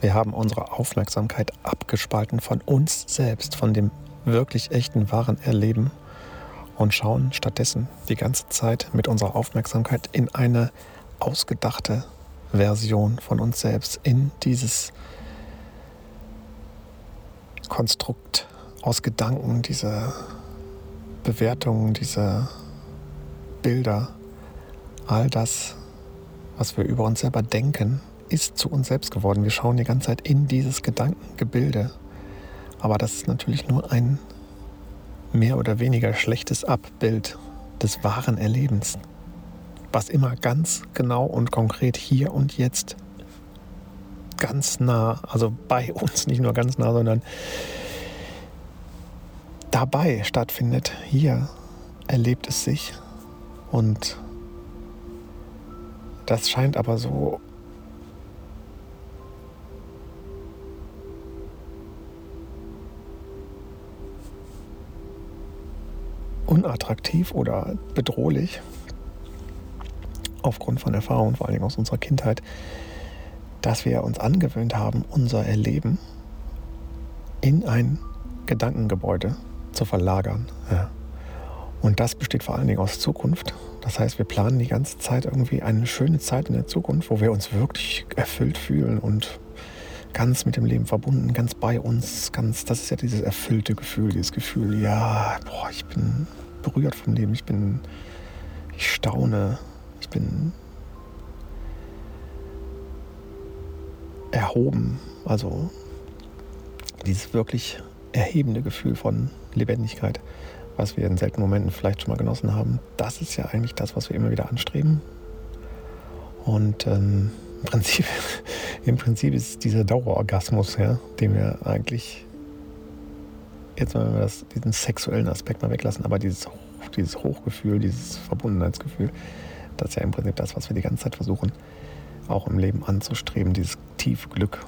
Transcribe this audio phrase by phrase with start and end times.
[0.00, 3.90] Wir haben unsere Aufmerksamkeit abgespalten von uns selbst, von dem
[4.24, 5.90] wirklich echten, wahren Erleben
[6.76, 10.70] und schauen stattdessen die ganze Zeit mit unserer Aufmerksamkeit in eine
[11.18, 12.04] ausgedachte
[12.52, 14.92] Version von uns selbst, in dieses
[17.68, 18.48] Konstrukt
[18.82, 20.12] aus Gedanken, diese
[21.22, 22.48] Bewertungen, diese
[23.62, 24.08] Bilder,
[25.06, 25.76] all das,
[26.56, 29.44] was wir über uns selber denken, ist zu uns selbst geworden.
[29.44, 31.90] Wir schauen die ganze Zeit in dieses Gedankengebilde.
[32.80, 34.18] Aber das ist natürlich nur ein
[35.32, 37.38] mehr oder weniger schlechtes Abbild
[37.82, 38.98] des wahren Erlebens,
[39.92, 42.96] was immer ganz genau und konkret hier und jetzt
[44.38, 47.22] ganz nah, also bei uns, nicht nur ganz nah, sondern
[49.70, 50.92] dabei stattfindet.
[51.06, 51.48] Hier
[52.08, 52.92] erlebt es sich
[53.70, 54.16] und
[56.26, 57.40] das scheint aber so
[66.50, 68.60] unattraktiv oder bedrohlich
[70.42, 72.42] aufgrund von Erfahrungen, vor allem aus unserer Kindheit,
[73.62, 75.98] dass wir uns angewöhnt haben, unser Erleben
[77.40, 77.98] in ein
[78.46, 79.36] Gedankengebäude
[79.72, 80.46] zu verlagern.
[80.70, 80.90] Ja.
[81.82, 83.54] Und das besteht vor allen Dingen aus Zukunft.
[83.80, 87.20] Das heißt, wir planen die ganze Zeit irgendwie eine schöne Zeit in der Zukunft, wo
[87.20, 89.40] wir uns wirklich erfüllt fühlen und
[90.12, 94.10] ganz mit dem Leben verbunden, ganz bei uns, ganz, das ist ja dieses erfüllte Gefühl,
[94.10, 96.26] dieses Gefühl, ja, boah, ich bin
[96.62, 97.80] berührt vom Leben, ich bin,
[98.76, 99.58] ich staune,
[100.00, 100.52] ich bin
[104.30, 105.70] erhoben, also
[107.06, 107.78] dieses wirklich
[108.12, 110.20] erhebende Gefühl von Lebendigkeit,
[110.76, 113.96] was wir in seltenen Momenten vielleicht schon mal genossen haben, das ist ja eigentlich das,
[113.96, 115.00] was wir immer wieder anstreben.
[116.44, 118.06] Und ähm, im Prinzip,
[118.84, 122.24] im Prinzip ist dieser Dauerorgasmus, ja, den wir eigentlich,
[123.78, 126.48] jetzt wenn wir das, diesen sexuellen Aspekt mal weglassen, aber dieses,
[126.96, 129.10] dieses Hochgefühl, dieses Verbundenheitsgefühl,
[129.76, 131.52] das ist ja im Prinzip das, was wir die ganze Zeit versuchen,
[132.28, 134.58] auch im Leben anzustreben, dieses tiefe Glück.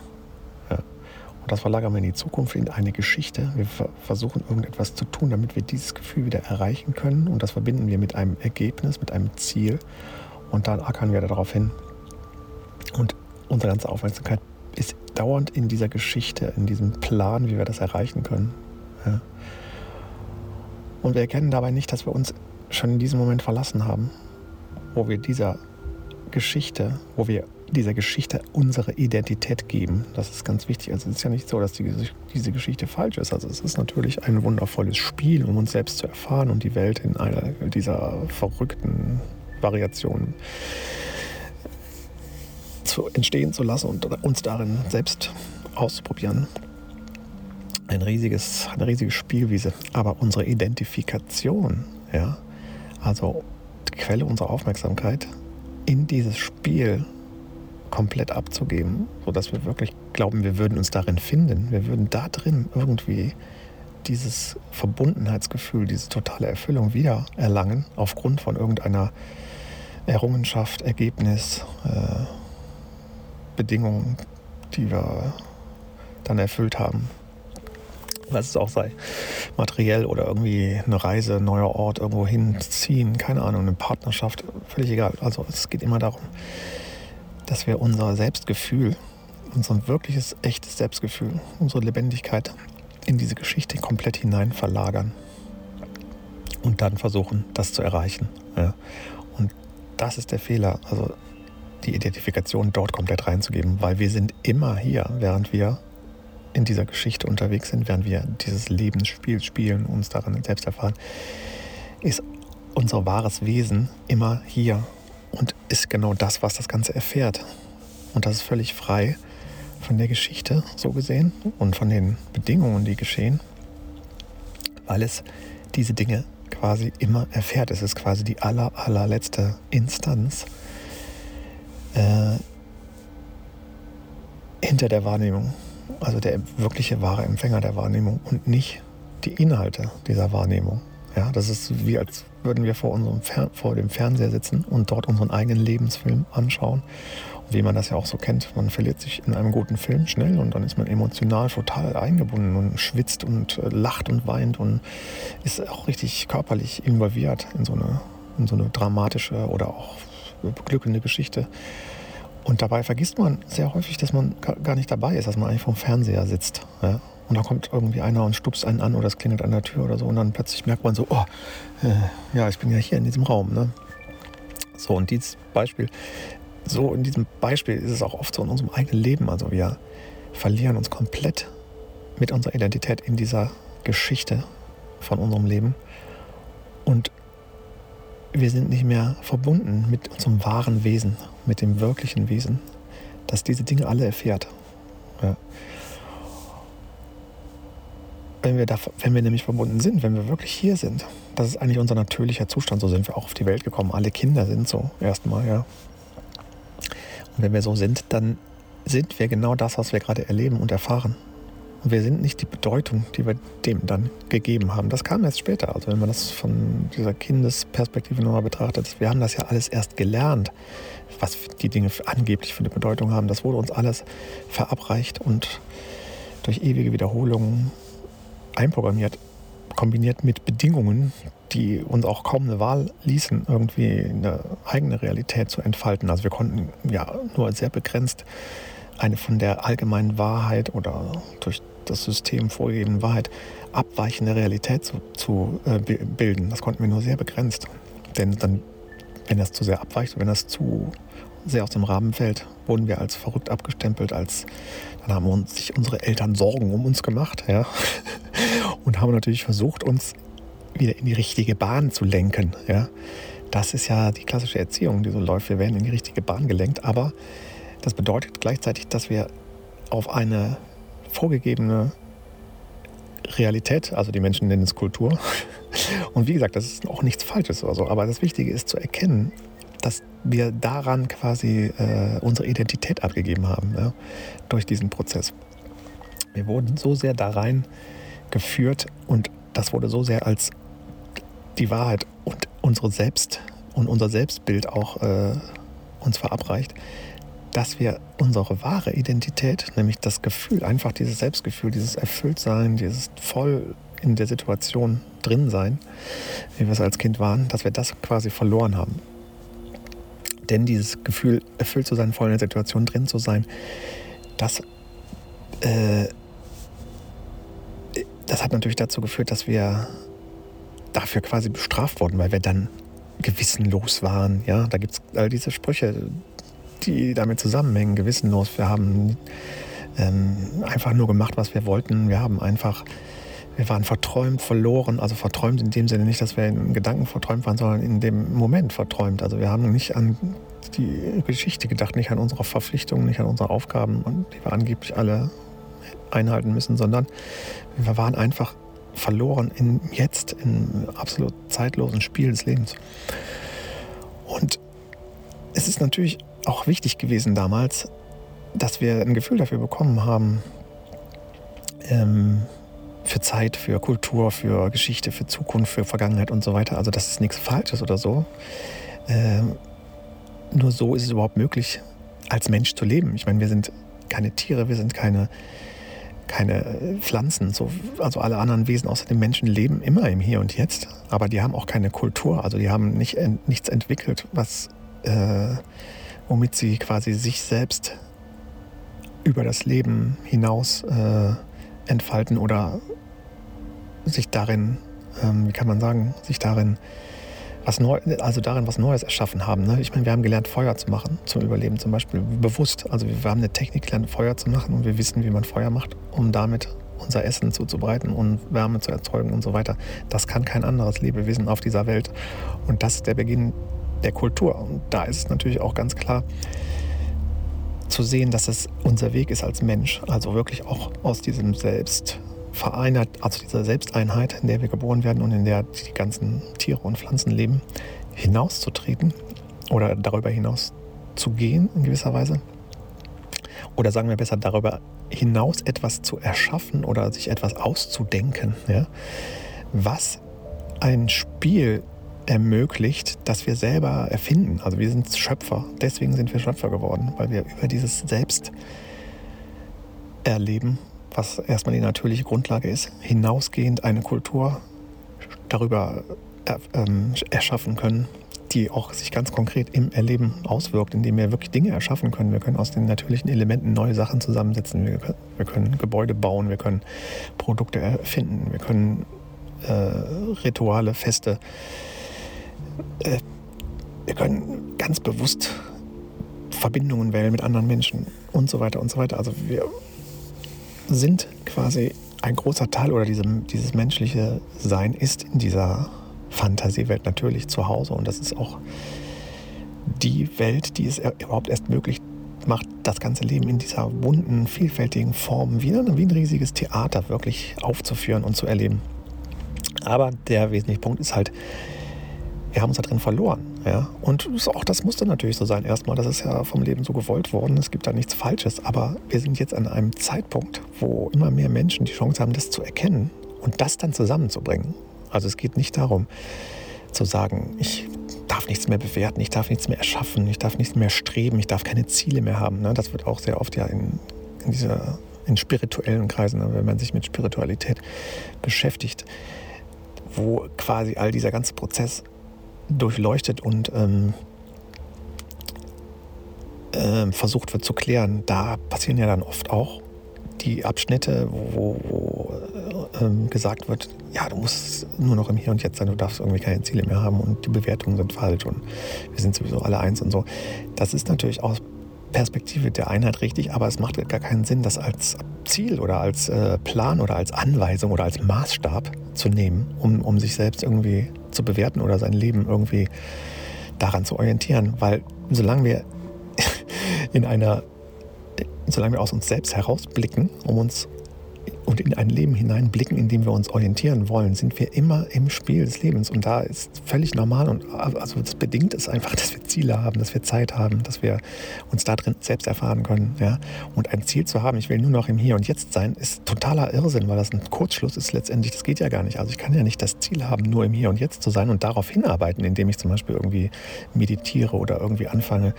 [0.71, 0.77] Ja.
[0.77, 3.53] Und das verlagern wir in die Zukunft, in eine Geschichte.
[3.57, 3.67] Wir
[4.03, 7.29] versuchen irgendetwas zu tun, damit wir dieses Gefühl wieder erreichen können.
[7.29, 9.79] Und das verbinden wir mit einem Ergebnis, mit einem Ziel.
[10.51, 11.71] Und dann ackern wir darauf hin,
[12.99, 13.15] und
[13.53, 14.41] unsere ganze Aufmerksamkeit
[14.77, 18.55] ist dauernd in dieser Geschichte, in diesem Plan, wie wir das erreichen können.
[19.05, 19.21] Ja.
[21.03, 22.33] Und wir erkennen dabei nicht, dass wir uns
[22.71, 24.11] schon in diesem Moment verlassen haben,
[24.95, 25.59] wo wir dieser
[26.31, 30.07] Geschichte, wo wir dieser Geschichte unsere Identität geben.
[30.15, 30.93] Das ist ganz wichtig.
[30.93, 31.93] Also es ist ja nicht so, dass die,
[32.33, 33.35] diese Geschichte falsch ist.
[33.35, 37.01] Also es ist natürlich ein wundervolles Spiel, um uns selbst zu erfahren und die Welt
[37.01, 39.21] in einer dieser verrückten
[39.61, 40.35] Variationen
[42.85, 45.33] zu entstehen zu lassen und uns darin selbst
[45.75, 46.47] auszuprobieren.
[47.89, 49.73] Ein riesiges, eine riesige Spielwiese.
[49.93, 52.39] Aber unsere Identifikation, ja,
[53.01, 53.45] also
[53.93, 55.27] die Quelle unserer Aufmerksamkeit,
[55.87, 57.05] in dieses Spiel
[57.91, 61.71] komplett abzugeben, sodass wir wirklich glauben, wir würden uns darin finden.
[61.71, 63.35] Wir würden da drin irgendwie
[64.07, 69.13] dieses Verbundenheitsgefühl, diese totale Erfüllung wieder erlangen, aufgrund von irgendeiner
[70.07, 72.42] Errungenschaft, Ergebnis, äh,
[73.57, 74.17] Bedingungen,
[74.75, 75.33] die wir
[76.25, 77.09] dann erfüllt haben.
[78.31, 78.93] Was es auch sei.
[79.57, 85.13] Materiell oder irgendwie eine Reise, neuer Ort, irgendwo hinziehen, keine Ahnung, eine Partnerschaft, völlig egal.
[85.21, 86.23] Also es geht immer darum,
[87.47, 88.97] dass wir unser Selbstgefühl,
[89.55, 92.55] unser wirkliches, echtes Selbstgefühl, unsere Lebendigkeit
[93.05, 95.13] in diese Geschichte komplett hinein verlagern
[96.63, 98.29] und dann versuchen, das zu erreichen.
[98.57, 98.75] Ja.
[99.37, 99.53] Und
[99.97, 100.81] das ist der Fehler.
[100.89, 101.13] Also
[101.85, 105.79] die Identifikation dort komplett reinzugeben, weil wir sind immer hier, während wir
[106.53, 110.95] in dieser Geschichte unterwegs sind, während wir dieses Lebensspiel spielen, uns daran selbst erfahren,
[112.01, 112.23] ist
[112.75, 114.83] unser wahres Wesen immer hier
[115.31, 117.45] und ist genau das, was das Ganze erfährt.
[118.15, 119.17] Und das ist völlig frei
[119.81, 123.41] von der Geschichte, so gesehen, und von den Bedingungen, die geschehen,
[124.87, 125.25] weil es
[125.75, 127.71] diese Dinge quasi immer erfährt.
[127.71, 130.45] Es ist quasi die aller, allerletzte Instanz
[131.95, 132.39] äh,
[134.63, 135.53] hinter der Wahrnehmung,
[136.01, 138.83] also der wirkliche wahre Empfänger der Wahrnehmung und nicht
[139.25, 140.81] die Inhalte dieser Wahrnehmung.
[141.17, 144.91] Ja, das ist wie als würden wir vor, unserem Fer vor dem Fernseher sitzen und
[144.91, 146.83] dort unseren eigenen Lebensfilm anschauen.
[147.47, 150.07] Und wie man das ja auch so kennt, man verliert sich in einem guten Film
[150.07, 154.59] schnell und dann ist man emotional total eingebunden und schwitzt und äh, lacht und weint
[154.59, 154.81] und
[155.45, 158.01] ist auch richtig körperlich involviert in so eine,
[158.39, 159.97] in so eine dramatische oder auch
[160.51, 161.49] beglückende Geschichte.
[162.45, 165.63] Und dabei vergisst man sehr häufig, dass man gar nicht dabei ist, dass man eigentlich
[165.63, 166.67] vorm Fernseher sitzt.
[166.83, 167.01] Ja?
[167.29, 169.85] Und da kommt irgendwie einer und stupst einen an oder es klingelt an der Tür
[169.85, 170.07] oder so.
[170.07, 171.25] Und dann plötzlich merkt man so, oh,
[171.83, 173.55] äh, ja, ich bin ja hier in diesem Raum.
[173.55, 173.71] Ne?
[174.77, 175.89] So, und dieses Beispiel,
[176.67, 179.31] so in diesem Beispiel ist es auch oft so in unserem eigenen Leben.
[179.31, 179.79] Also wir
[180.33, 181.49] verlieren uns komplett
[182.19, 183.51] mit unserer Identität in dieser
[183.85, 184.45] Geschichte
[185.01, 185.75] von unserem Leben.
[186.85, 187.13] Und
[188.33, 192.61] wir sind nicht mehr verbunden mit unserem wahren Wesen, mit dem wirklichen Wesen,
[193.27, 194.49] das diese Dinge alle erfährt.
[195.23, 195.37] Ja.
[198.43, 201.05] Wenn, wir da, wenn wir nämlich verbunden sind, wenn wir wirklich hier sind,
[201.37, 203.93] das ist eigentlich unser natürlicher Zustand, so sind wir auch auf die Welt gekommen.
[203.93, 205.65] Alle Kinder sind so erstmal, ja.
[207.37, 208.39] Und wenn wir so sind, dann
[208.85, 211.17] sind wir genau das, was wir gerade erleben und erfahren.
[211.85, 213.35] Und wir sind nicht die Bedeutung, die wir
[213.67, 214.89] dem dann gegeben haben.
[214.89, 215.75] Das kam erst später.
[215.75, 219.97] Also wenn man das von dieser Kindesperspektive nochmal betrachtet, wir haben das ja alles erst
[219.97, 220.53] gelernt,
[221.19, 223.27] was die Dinge angeblich für eine Bedeutung haben.
[223.27, 224.05] Das wurde uns alles
[224.49, 225.61] verabreicht und
[226.45, 227.73] durch ewige Wiederholungen
[228.55, 229.19] einprogrammiert,
[229.75, 231.13] kombiniert mit Bedingungen,
[231.53, 236.11] die uns auch kaum eine Wahl ließen, irgendwie eine eigene Realität zu entfalten.
[236.11, 238.25] Also wir konnten ja nur sehr begrenzt
[238.99, 243.31] eine von der allgemeinen Wahrheit oder durch das System vorgegebene Wahrheit
[243.73, 246.51] abweichende Realität zu, zu äh, bilden.
[246.51, 247.67] Das konnten wir nur sehr begrenzt.
[248.17, 248.63] Denn dann,
[249.29, 250.93] wenn das zu sehr abweicht, wenn das zu
[251.47, 254.47] sehr aus dem Rahmen fällt, wurden wir als verrückt abgestempelt, als
[255.01, 257.67] dann haben uns, sich unsere Eltern Sorgen um uns gemacht, ja,
[258.85, 260.13] und haben natürlich versucht, uns
[260.75, 262.89] wieder in die richtige Bahn zu lenken, ja.
[263.51, 265.51] Das ist ja die klassische Erziehung, die so läuft.
[265.51, 267.13] Wir werden in die richtige Bahn gelenkt, aber
[267.83, 269.27] das bedeutet gleichzeitig, dass wir
[269.91, 270.57] auf eine
[271.13, 271.93] vorgegebene
[273.37, 275.19] Realität, also die Menschen nennen es Kultur.
[276.13, 278.77] Und wie gesagt, das ist auch nichts Falsches oder so, aber das Wichtige ist zu
[278.77, 279.33] erkennen,
[279.81, 283.93] dass wir daran quasi äh, unsere Identität abgegeben haben, ja,
[284.49, 285.33] durch diesen Prozess.
[286.35, 287.67] Wir wurden so sehr da rein
[288.31, 290.51] geführt und das wurde so sehr als
[291.59, 293.41] die Wahrheit und unsere Selbst
[293.75, 295.35] und unser Selbstbild auch äh,
[296.01, 296.75] uns verabreicht,
[297.53, 303.75] dass wir unsere wahre Identität, nämlich das Gefühl, einfach dieses Selbstgefühl, dieses Erfülltsein, dieses voll
[304.01, 305.79] in der Situation drin sein,
[306.59, 309.01] wie wir es als Kind waren, dass wir das quasi verloren haben.
[310.51, 313.47] Denn dieses Gefühl, erfüllt zu sein, voll in der Situation drin zu sein,
[314.39, 314.61] das,
[315.61, 316.09] äh,
[318.27, 319.87] das hat natürlich dazu geführt, dass wir
[320.93, 322.69] dafür quasi bestraft wurden, weil wir dann
[323.21, 324.43] gewissenlos waren.
[324.47, 326.11] Ja, da gibt es all diese Sprüche,
[326.87, 328.51] die damit zusammenhängen, gewissenlos.
[328.57, 329.17] Wir haben
[329.99, 332.09] ähm, einfach nur gemacht, was wir wollten.
[332.09, 332.85] Wir haben einfach,
[333.57, 335.01] wir waren verträumt, verloren.
[335.01, 338.35] Also verträumt in dem Sinne nicht, dass wir in Gedanken verträumt waren, sondern in dem
[338.35, 339.23] Moment verträumt.
[339.23, 340.17] Also wir haben nicht an
[340.77, 345.31] die Geschichte gedacht, nicht an unsere Verpflichtungen, nicht an unsere Aufgaben, die wir angeblich alle
[346.11, 347.07] einhalten müssen, sondern
[347.77, 348.55] wir waren einfach
[348.95, 352.75] verloren im Jetzt, im absolut zeitlosen Spiel des Lebens.
[354.27, 354.61] Und
[355.55, 357.91] es ist natürlich auch wichtig gewesen damals,
[358.55, 360.43] dass wir ein Gefühl dafür bekommen haben,
[361.89, 362.43] ähm,
[363.05, 366.79] für Zeit, für Kultur, für Geschichte, für Zukunft, für Vergangenheit und so weiter.
[366.79, 368.25] Also das ist nichts Falsches oder so.
[369.09, 369.57] Ähm,
[370.53, 371.81] nur so ist es überhaupt möglich,
[372.29, 373.15] als Mensch zu leben.
[373.15, 373.73] Ich meine, wir sind
[374.09, 375.29] keine Tiere, wir sind keine,
[376.29, 377.53] keine Pflanzen.
[377.53, 380.87] So, also alle anderen Wesen außer dem Menschen leben immer im Hier und Jetzt.
[381.09, 382.45] Aber die haben auch keine Kultur.
[382.45, 384.69] Also die haben nicht, nichts entwickelt, was...
[385.03, 385.57] Äh,
[386.29, 387.99] womit sie quasi sich selbst
[389.25, 391.33] über das Leben hinaus äh,
[391.87, 392.81] entfalten oder
[394.05, 394.79] sich darin,
[395.23, 396.79] ähm, wie kann man sagen, sich darin
[397.65, 399.63] was neu, also darin was Neues erschaffen haben.
[399.65, 399.81] Ne?
[399.81, 402.91] Ich meine, wir haben gelernt, Feuer zu machen zum Überleben zum Beispiel, bewusst.
[402.91, 405.71] Also wir haben eine Technik gelernt, Feuer zu machen und wir wissen, wie man Feuer
[405.71, 409.77] macht, um damit unser Essen zuzubereiten und Wärme zu erzeugen und so weiter.
[410.09, 412.11] Das kann kein anderes Lebewesen auf dieser Welt.
[412.67, 413.53] Und das ist der Beginn
[414.03, 414.57] der Kultur.
[414.57, 416.25] Und da ist es natürlich auch ganz klar
[417.89, 422.19] zu sehen, dass es unser Weg ist als Mensch, also wirklich auch aus diesem Selbst
[422.53, 426.81] vereinert, also dieser Selbsteinheit, in der wir geboren werden und in der die ganzen Tiere
[426.81, 427.61] und Pflanzen leben,
[428.15, 429.13] hinauszutreten
[429.71, 430.73] oder darüber hinaus
[431.15, 432.41] zu gehen in gewisser Weise.
[433.77, 438.87] Oder sagen wir besser, darüber hinaus etwas zu erschaffen oder sich etwas auszudenken, ja?
[439.73, 440.21] was
[440.81, 441.83] ein Spiel
[442.27, 444.61] ermöglicht, dass wir selber erfinden.
[444.63, 445.65] Also wir sind Schöpfer.
[445.81, 448.53] Deswegen sind wir Schöpfer geworden, weil wir über dieses Selbst
[450.25, 450.79] erleben,
[451.15, 454.61] was erstmal die natürliche Grundlage ist, hinausgehend eine Kultur
[455.49, 456.05] darüber
[456.45, 458.09] er, ähm, erschaffen können,
[458.53, 462.33] die auch sich ganz konkret im Erleben auswirkt, indem wir wirklich Dinge erschaffen können.
[462.33, 464.87] Wir können aus den natürlichen Elementen neue Sachen zusammensetzen.
[464.87, 464.99] Wir,
[465.37, 466.83] wir können Gebäude bauen, wir können
[467.39, 469.07] Produkte erfinden, wir können
[469.67, 469.73] äh,
[470.45, 471.33] Rituale, Feste.
[471.33, 471.92] Äh,
[474.07, 475.51] wir können ganz bewusst
[476.51, 479.19] Verbindungen wählen mit anderen Menschen und so weiter und so weiter.
[479.19, 479.65] Also wir
[480.89, 485.91] sind quasi ein großer Teil oder diesem, dieses menschliche Sein ist in dieser
[486.31, 488.59] Fantasiewelt natürlich zu Hause und das ist auch
[490.03, 492.01] die Welt, die es überhaupt erst möglich
[492.47, 497.09] macht, das ganze Leben in dieser bunten, vielfältigen Form wie ein, wie ein riesiges Theater
[497.09, 498.81] wirklich aufzuführen und zu erleben.
[499.85, 501.33] Aber der wesentliche Punkt ist halt,
[502.53, 503.41] wir haben uns da drin verloren.
[503.65, 503.89] Ja?
[504.01, 505.65] Und auch das musste natürlich so sein.
[505.65, 507.57] Erstmal, das ist ja vom Leben so gewollt worden.
[507.57, 508.65] Es gibt da nichts Falsches.
[508.65, 512.51] Aber wir sind jetzt an einem Zeitpunkt, wo immer mehr Menschen die Chance haben, das
[512.51, 514.75] zu erkennen und das dann zusammenzubringen.
[515.11, 516.07] Also es geht nicht darum
[516.93, 517.87] zu sagen, ich
[518.29, 521.47] darf nichts mehr bewerten, ich darf nichts mehr erschaffen, ich darf nichts mehr streben, ich
[521.47, 522.61] darf keine Ziele mehr haben.
[522.61, 522.75] Ne?
[522.75, 523.99] Das wird auch sehr oft ja in,
[524.45, 526.51] in dieser in spirituellen Kreisen, ne?
[526.53, 527.81] wenn man sich mit Spiritualität
[528.43, 529.05] beschäftigt,
[530.15, 532.03] wo quasi all dieser ganze Prozess
[532.69, 534.15] durchleuchtet und ähm,
[536.73, 539.83] äh, versucht wird zu klären, da passieren ja dann oft auch
[540.41, 542.35] die Abschnitte, wo, wo
[543.01, 546.21] äh, gesagt wird, ja, du musst nur noch im Hier und Jetzt sein, du darfst
[546.21, 548.63] irgendwie keine Ziele mehr haben und die Bewertungen sind falsch und
[549.11, 550.25] wir sind sowieso alle eins und so.
[550.77, 551.59] Das ist natürlich aus
[552.13, 556.29] Perspektive der Einheit richtig, aber es macht gar keinen Sinn, das als Ziel oder als
[556.29, 561.09] äh, Plan oder als Anweisung oder als Maßstab zu nehmen, um, um sich selbst irgendwie
[561.31, 562.89] zu bewerten oder sein Leben irgendwie
[563.79, 564.75] daran zu orientieren.
[564.79, 565.85] Weil solange wir
[567.13, 567.63] in einer,
[568.67, 570.89] solange wir aus uns selbst herausblicken, um uns
[571.73, 575.31] und in ein Leben hineinblicken, in dem wir uns orientieren wollen, sind wir immer im
[575.31, 576.11] Spiel des Lebens.
[576.11, 579.99] Und da ist völlig normal und also das bedingt es einfach, dass wir Ziele haben,
[579.99, 581.19] dass wir Zeit haben, dass wir
[581.71, 583.17] uns da drin selbst erfahren können.
[583.19, 583.39] Ja?
[583.75, 586.27] Und ein Ziel zu haben, ich will nur noch im Hier und Jetzt sein, ist
[586.27, 588.53] totaler Irrsinn, weil das ein Kurzschluss ist letztendlich.
[588.53, 589.19] Das geht ja gar nicht.
[589.19, 591.49] Also ich kann ja nicht das Ziel haben, nur im Hier und Jetzt zu sein
[591.49, 593.51] und darauf hinarbeiten, indem ich zum Beispiel irgendwie
[593.95, 595.55] meditiere oder irgendwie anfange,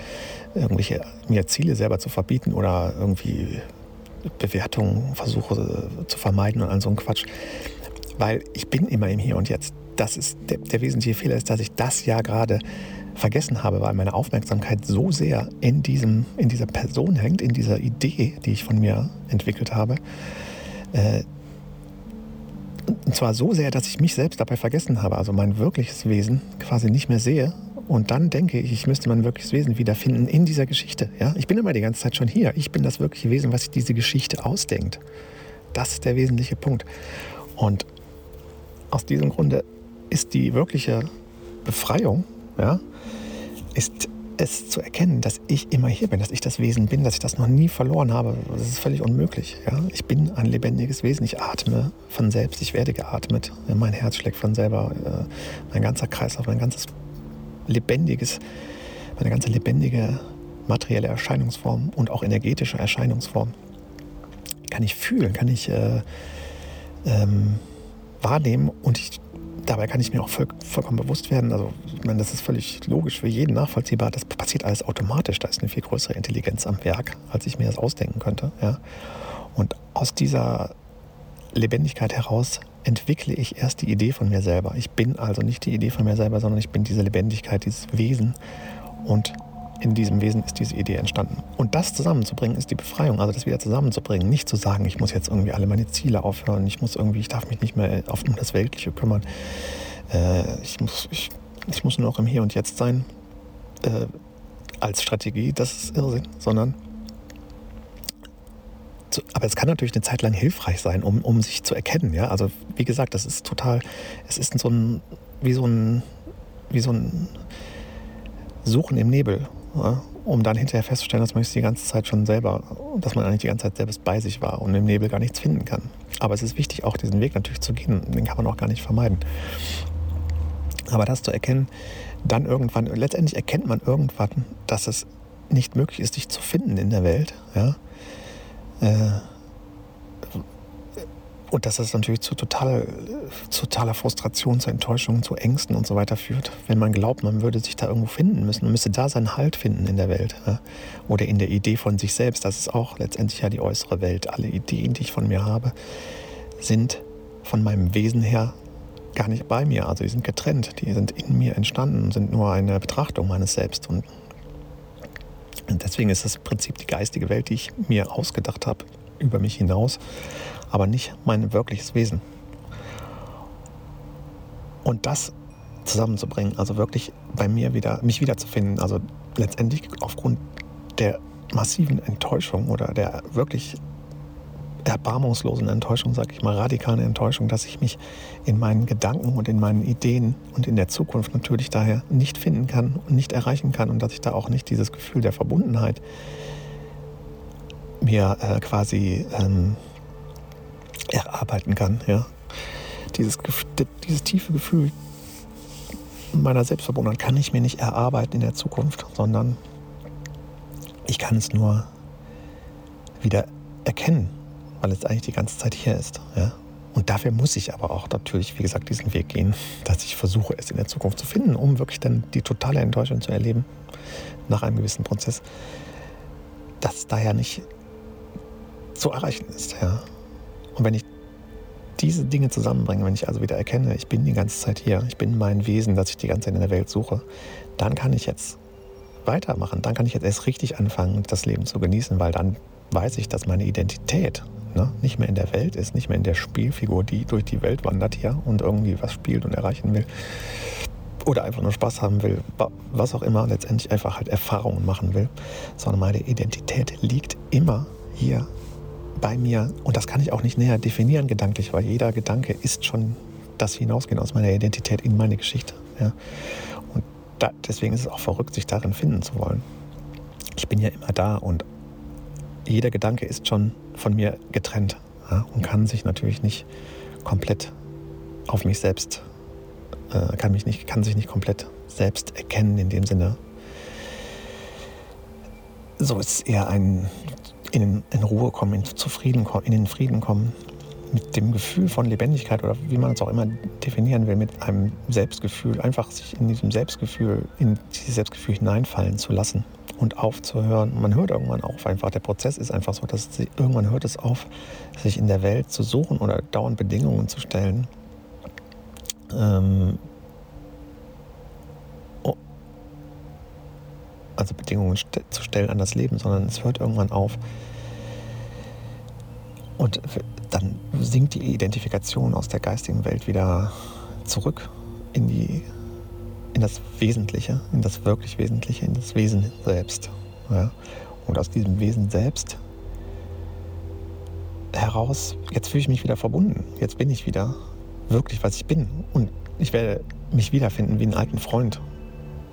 [0.53, 3.61] irgendwelche mir Ziele selber zu verbieten oder irgendwie
[4.39, 7.25] Bewertungen versuche äh, zu vermeiden und all so ein Quatsch.
[8.17, 9.73] Weil ich bin immer im Hier und Jetzt.
[9.95, 12.59] Das ist der, der wesentliche Fehler ist, dass ich das ja gerade
[13.15, 17.79] vergessen habe, weil meine Aufmerksamkeit so sehr in, diesem, in dieser Person hängt, in dieser
[17.79, 19.95] Idee, die ich von mir entwickelt habe.
[20.93, 21.23] Äh,
[23.05, 26.41] und zwar so sehr, dass ich mich selbst dabei vergessen habe, also mein wirkliches Wesen
[26.59, 27.53] quasi nicht mehr sehe
[27.87, 31.09] und dann denke ich, ich müsste mein wirkliches Wesen wiederfinden in dieser Geschichte.
[31.19, 31.33] Ja?
[31.37, 32.53] Ich bin immer die ganze Zeit schon hier.
[32.55, 34.99] Ich bin das wirkliche Wesen, was sich diese Geschichte ausdenkt.
[35.73, 36.85] Das ist der wesentliche Punkt.
[37.55, 37.85] Und
[38.89, 39.63] aus diesem Grunde
[40.09, 41.09] ist die wirkliche
[41.65, 42.23] Befreiung,
[42.57, 42.79] ja,
[43.73, 47.15] ist es zu erkennen, dass ich immer hier bin, dass ich das Wesen bin, dass
[47.15, 48.35] ich das noch nie verloren habe.
[48.51, 49.57] Das ist völlig unmöglich.
[49.65, 49.79] Ja?
[49.91, 51.23] Ich bin ein lebendiges Wesen.
[51.23, 52.61] Ich atme von selbst.
[52.61, 53.51] Ich werde geatmet.
[53.73, 54.91] Mein Herz schlägt von selber.
[55.05, 55.33] Äh,
[55.71, 56.87] mein ganzer Kreislauf, mein ganzes
[57.67, 58.39] lebendiges,
[59.19, 60.19] eine ganze lebendige
[60.67, 63.53] materielle Erscheinungsform und auch energetische Erscheinungsform
[64.69, 66.01] kann ich fühlen, kann ich äh,
[67.05, 67.55] ähm,
[68.21, 69.19] wahrnehmen und ich,
[69.65, 72.85] dabei kann ich mir auch voll, vollkommen bewusst werden, also ich meine, das ist völlig
[72.87, 76.83] logisch für jeden nachvollziehbar, das passiert alles automatisch, da ist eine viel größere Intelligenz am
[76.83, 78.51] Werk, als ich mir das ausdenken könnte.
[78.61, 78.79] Ja?
[79.55, 80.73] Und aus dieser
[81.53, 84.75] Lebendigkeit heraus entwickle ich erst die Idee von mir selber.
[84.77, 87.87] Ich bin also nicht die Idee von mir selber, sondern ich bin diese Lebendigkeit, dieses
[87.93, 88.33] Wesen.
[89.05, 89.33] Und
[89.81, 91.43] in diesem Wesen ist diese Idee entstanden.
[91.57, 93.19] Und das zusammenzubringen, ist die Befreiung.
[93.19, 94.29] Also das wieder zusammenzubringen.
[94.29, 97.27] Nicht zu sagen, ich muss jetzt irgendwie alle meine Ziele aufhören, ich muss irgendwie, ich
[97.27, 99.21] darf mich nicht mehr auf, um das Weltliche kümmern.
[100.13, 101.29] Äh, ich, muss, ich,
[101.67, 103.05] ich muss nur noch im Hier und Jetzt sein.
[103.83, 104.07] Äh,
[104.79, 106.73] als Strategie, das ist Irrsinn, sondern
[109.33, 112.13] aber es kann natürlich eine Zeit lang hilfreich sein, um, um sich zu erkennen.
[112.13, 112.29] Ja?
[112.29, 113.81] Also wie gesagt, das ist total,
[114.27, 115.01] es ist so ein,
[115.41, 116.03] wie so ein,
[116.69, 117.27] wie so ein
[118.63, 120.01] Suchen im Nebel, ja?
[120.25, 122.63] um dann hinterher festzustellen, dass man sich die ganze Zeit schon selber,
[122.99, 125.39] dass man eigentlich die ganze Zeit selbst bei sich war und im Nebel gar nichts
[125.39, 125.81] finden kann.
[126.19, 128.01] Aber es ist wichtig, auch diesen Weg natürlich zu gehen.
[128.11, 129.17] Den kann man auch gar nicht vermeiden.
[130.91, 131.67] Aber das zu erkennen,
[132.23, 135.05] dann irgendwann, letztendlich erkennt man irgendwann, dass es
[135.49, 137.33] nicht möglich ist, dich zu finden in der Welt.
[137.55, 137.75] Ja?
[138.83, 139.21] Äh,
[141.51, 142.87] und dass das natürlich zu total,
[143.51, 146.51] totaler Frustration, zu Enttäuschungen, zu Ängsten und so weiter führt.
[146.65, 149.55] Wenn man glaubt, man würde sich da irgendwo finden müssen, man müsste da seinen Halt
[149.55, 150.35] finden in der Welt.
[150.47, 150.59] Ja?
[151.07, 152.43] Oder in der Idee von sich selbst.
[152.43, 154.31] Das ist auch letztendlich ja die äußere Welt.
[154.31, 155.73] Alle Ideen, die ich von mir habe,
[156.59, 157.03] sind
[157.43, 158.55] von meinem Wesen her
[159.13, 162.51] gar nicht bei mir, also die sind getrennt, die sind in mir entstanden, sind nur
[162.51, 163.87] eine Betrachtung meines Selbst.
[163.89, 164.05] Und,
[165.73, 168.85] und deswegen ist das im Prinzip die geistige Welt, die ich mir ausgedacht habe,
[169.17, 169.97] über mich hinaus,
[170.69, 172.21] aber nicht mein wirkliches Wesen.
[174.83, 175.33] Und das
[175.85, 178.99] zusammenzubringen, also wirklich bei mir wieder, mich wiederzufinden, also
[179.35, 180.37] letztendlich aufgrund
[180.99, 181.19] der
[181.55, 183.75] massiven Enttäuschung oder der wirklich
[184.87, 187.97] erbarmungslosen Enttäuschung, sage ich mal, radikale Enttäuschung, dass ich mich
[188.45, 192.67] in meinen Gedanken und in meinen Ideen und in der Zukunft natürlich daher nicht finden
[192.67, 196.01] kann und nicht erreichen kann und dass ich da auch nicht dieses Gefühl der Verbundenheit
[198.01, 199.75] mir äh, quasi ähm,
[201.09, 202.01] erarbeiten kann.
[202.07, 202.25] Ja?
[203.15, 203.37] Dieses,
[204.05, 204.91] dieses tiefe Gefühl
[206.33, 209.55] meiner Selbstverbundenheit kann ich mir nicht erarbeiten in der Zukunft, sondern
[211.05, 211.85] ich kann es nur
[213.21, 213.45] wieder
[213.85, 214.42] erkennen
[214.83, 216.19] weil es eigentlich die ganze Zeit hier ist.
[216.35, 216.51] Ja?
[216.93, 220.53] Und dafür muss ich aber auch natürlich, wie gesagt, diesen Weg gehen, dass ich versuche,
[220.57, 223.63] es in der Zukunft zu finden, um wirklich dann die totale Enttäuschung zu erleben
[224.49, 225.41] nach einem gewissen Prozess,
[226.81, 227.61] dass da ja nicht
[228.93, 229.77] zu erreichen ist.
[229.81, 230.03] Ja?
[230.75, 231.03] Und wenn ich
[232.01, 235.15] diese Dinge zusammenbringe, wenn ich also wieder erkenne, ich bin die ganze Zeit hier, ich
[235.15, 237.21] bin mein Wesen, das ich die ganze Zeit in der Welt suche,
[237.77, 238.57] dann kann ich jetzt
[239.23, 239.81] weitermachen.
[239.81, 242.57] Dann kann ich jetzt erst richtig anfangen, das Leben zu genießen, weil dann
[242.91, 244.43] weiß ich, dass meine Identität
[244.75, 247.61] ne, nicht mehr in der Welt ist, nicht mehr in der Spielfigur, die durch die
[247.61, 250.05] Welt wandert hier und irgendwie was spielt und erreichen will.
[251.25, 252.41] Oder einfach nur Spaß haben will,
[252.91, 255.29] was auch immer, letztendlich einfach halt Erfahrungen machen will,
[255.77, 258.47] sondern meine Identität liegt immer hier
[259.21, 262.83] bei mir und das kann ich auch nicht näher definieren gedanklich, weil jeder Gedanke ist
[262.83, 263.15] schon
[263.57, 265.75] das Hinausgehen aus meiner Identität in meine Geschichte.
[265.99, 266.11] Ja.
[266.93, 267.03] Und
[267.39, 269.61] da, deswegen ist es auch verrückt, sich darin finden zu wollen.
[270.57, 271.63] Ich bin ja immer da und
[272.67, 274.97] jeder Gedanke ist schon von mir getrennt
[275.29, 276.65] ja, und kann sich natürlich nicht
[277.23, 277.71] komplett
[278.47, 279.23] auf mich selbst,
[280.11, 283.37] äh, kann, mich nicht, kann sich nicht komplett selbst erkennen in dem Sinne.
[285.99, 287.09] So ist es eher ein
[287.71, 290.53] in, in Ruhe kommen, in, zufrieden, in den Frieden kommen,
[291.13, 293.45] mit dem Gefühl von Lebendigkeit oder wie man es auch immer
[293.85, 299.31] definieren will, mit einem Selbstgefühl, einfach sich in diesem Selbstgefühl, in dieses Selbstgefühl hineinfallen zu
[299.31, 299.63] lassen
[299.99, 300.99] und aufzuhören.
[300.99, 302.09] Man hört irgendwann auf einfach.
[302.09, 304.47] Der Prozess ist einfach so, dass sie, irgendwann hört es auf,
[304.97, 307.87] sich in der Welt zu suchen oder dauernd Bedingungen zu stellen.
[309.33, 309.99] Ähm,
[314.35, 317.37] also Bedingungen st zu stellen an das Leben, sondern es hört irgendwann auf.
[319.77, 320.01] Und
[320.53, 323.71] dann sinkt die Identifikation aus der geistigen Welt wieder
[324.25, 324.69] zurück
[325.13, 325.63] in die
[326.53, 330.11] in das Wesentliche, in das wirklich Wesentliche, in das Wesen selbst.
[330.51, 330.71] Ja?
[331.25, 332.57] Und aus diesem Wesen selbst
[334.71, 336.63] heraus, jetzt fühle ich mich wieder verbunden.
[336.79, 337.55] Jetzt bin ich wieder
[338.09, 338.87] wirklich, was ich bin.
[339.13, 341.81] Und ich werde mich wiederfinden wie einen alten Freund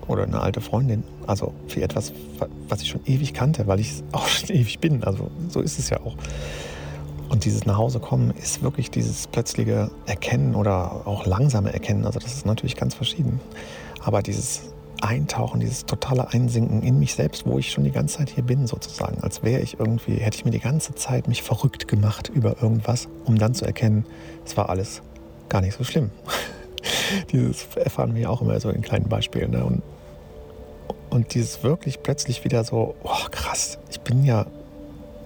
[0.08, 1.04] oder eine alte Freundin.
[1.26, 2.14] Also für etwas,
[2.70, 5.04] was ich schon ewig kannte, weil ich auch schon ewig bin.
[5.04, 6.16] Also so ist es ja auch.
[7.30, 12.04] Und dieses Nachhausekommen ist wirklich dieses plötzliche Erkennen oder auch langsame Erkennen.
[12.04, 13.40] Also das ist natürlich ganz verschieden.
[14.02, 14.62] Aber dieses
[15.00, 18.66] Eintauchen, dieses totale Einsinken in mich selbst, wo ich schon die ganze Zeit hier bin,
[18.66, 22.60] sozusagen, als wäre ich irgendwie, hätte ich mir die ganze Zeit mich verrückt gemacht über
[22.60, 24.04] irgendwas, um dann zu erkennen,
[24.44, 25.00] es war alles
[25.48, 26.10] gar nicht so schlimm.
[27.32, 29.52] dieses erfahren wir auch immer so in kleinen Beispielen.
[29.52, 29.64] Ne?
[29.64, 29.82] Und,
[31.10, 34.46] und dieses wirklich plötzlich wieder so, oh krass, ich bin ja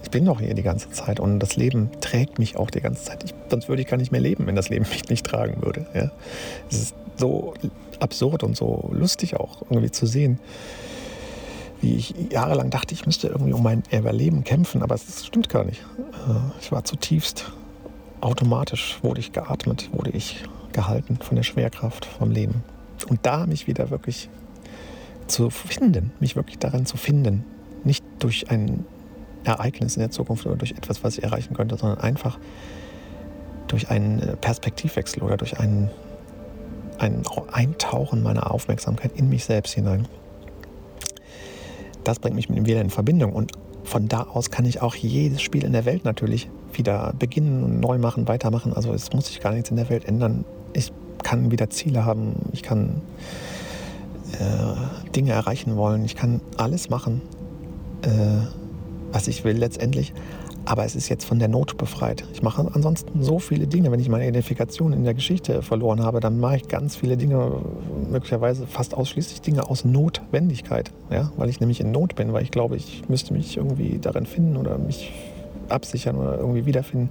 [0.05, 3.03] ich bin doch hier die ganze Zeit und das Leben trägt mich auch die ganze
[3.03, 3.23] Zeit.
[3.23, 5.87] Ich, sonst würde ich gar nicht mehr leben, wenn das Leben mich nicht tragen würde.
[5.95, 6.11] Ja?
[6.69, 7.55] Es ist so
[7.99, 10.39] absurd und so lustig auch irgendwie zu sehen,
[11.81, 15.63] wie ich jahrelang dachte, ich müsste irgendwie um mein Überleben kämpfen, aber es stimmt gar
[15.63, 15.81] nicht.
[15.97, 17.51] Äh, ich war zutiefst
[18.21, 22.63] automatisch, wurde ich geatmet, wurde ich gehalten von der Schwerkraft vom Leben.
[23.09, 24.29] Und da mich wieder wirklich
[25.25, 27.43] zu finden, mich wirklich daran zu finden,
[27.83, 28.85] nicht durch ein
[29.45, 32.39] Ereignis in der Zukunft oder durch etwas, was ich erreichen könnte, sondern einfach
[33.67, 35.89] durch einen äh, Perspektivwechsel oder durch einen,
[36.99, 40.07] ein Eintauchen meiner Aufmerksamkeit in mich selbst hinein.
[42.03, 43.51] Das bringt mich mit ihm wieder in Verbindung und
[43.83, 47.79] von da aus kann ich auch jedes Spiel in der Welt natürlich wieder beginnen und
[47.79, 48.73] neu machen, weitermachen.
[48.73, 50.43] Also es muss sich gar nichts in der Welt ändern.
[50.73, 50.91] Ich
[51.23, 53.01] kann wieder Ziele haben, ich kann
[54.33, 57.21] äh, Dinge erreichen wollen, ich kann alles machen.
[58.01, 58.64] Äh,
[59.15, 60.13] was ich will letztendlich.
[60.65, 62.25] Aber es ist jetzt von der Not befreit.
[62.33, 63.91] Ich mache ansonsten so viele Dinge.
[63.91, 67.61] Wenn ich meine Identifikation in der Geschichte verloren habe, dann mache ich ganz viele Dinge,
[68.11, 70.91] möglicherweise fast ausschließlich Dinge aus Notwendigkeit.
[71.11, 71.31] Ja?
[71.37, 74.57] Weil ich nämlich in Not bin, weil ich glaube, ich müsste mich irgendwie darin finden
[74.57, 75.13] oder mich
[75.69, 77.09] absichern oder irgendwie wiederfinden.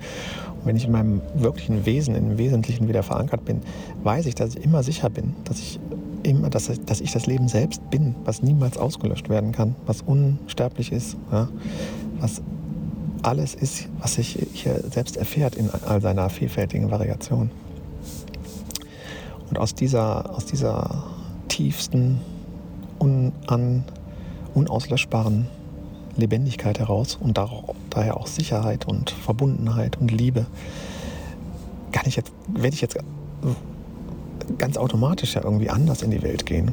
[0.61, 3.63] Und wenn ich in meinem wirklichen Wesen, im Wesentlichen wieder verankert bin,
[4.03, 5.81] weiß ich, dass ich immer sicher bin, dass ich
[6.25, 10.93] immer, dass, dass ich das Leben selbst bin, was niemals ausgelöscht werden kann, was unsterblich
[10.93, 11.49] ist, ja,
[12.19, 12.43] was
[13.23, 17.51] alles ist, was sich hier selbst erfährt in all seiner vielfältigen Variation.
[19.49, 21.05] Und aus dieser, aus dieser
[21.49, 22.21] tiefsten,
[22.99, 23.85] unan,
[24.55, 25.47] unauslöschbaren
[26.17, 27.39] Lebendigkeit heraus und
[27.91, 30.47] daher auch Sicherheit und Verbundenheit und Liebe,
[31.93, 32.97] kann ich jetzt, werde ich jetzt
[34.59, 36.73] ganz automatisch ja irgendwie anders in die Welt gehen,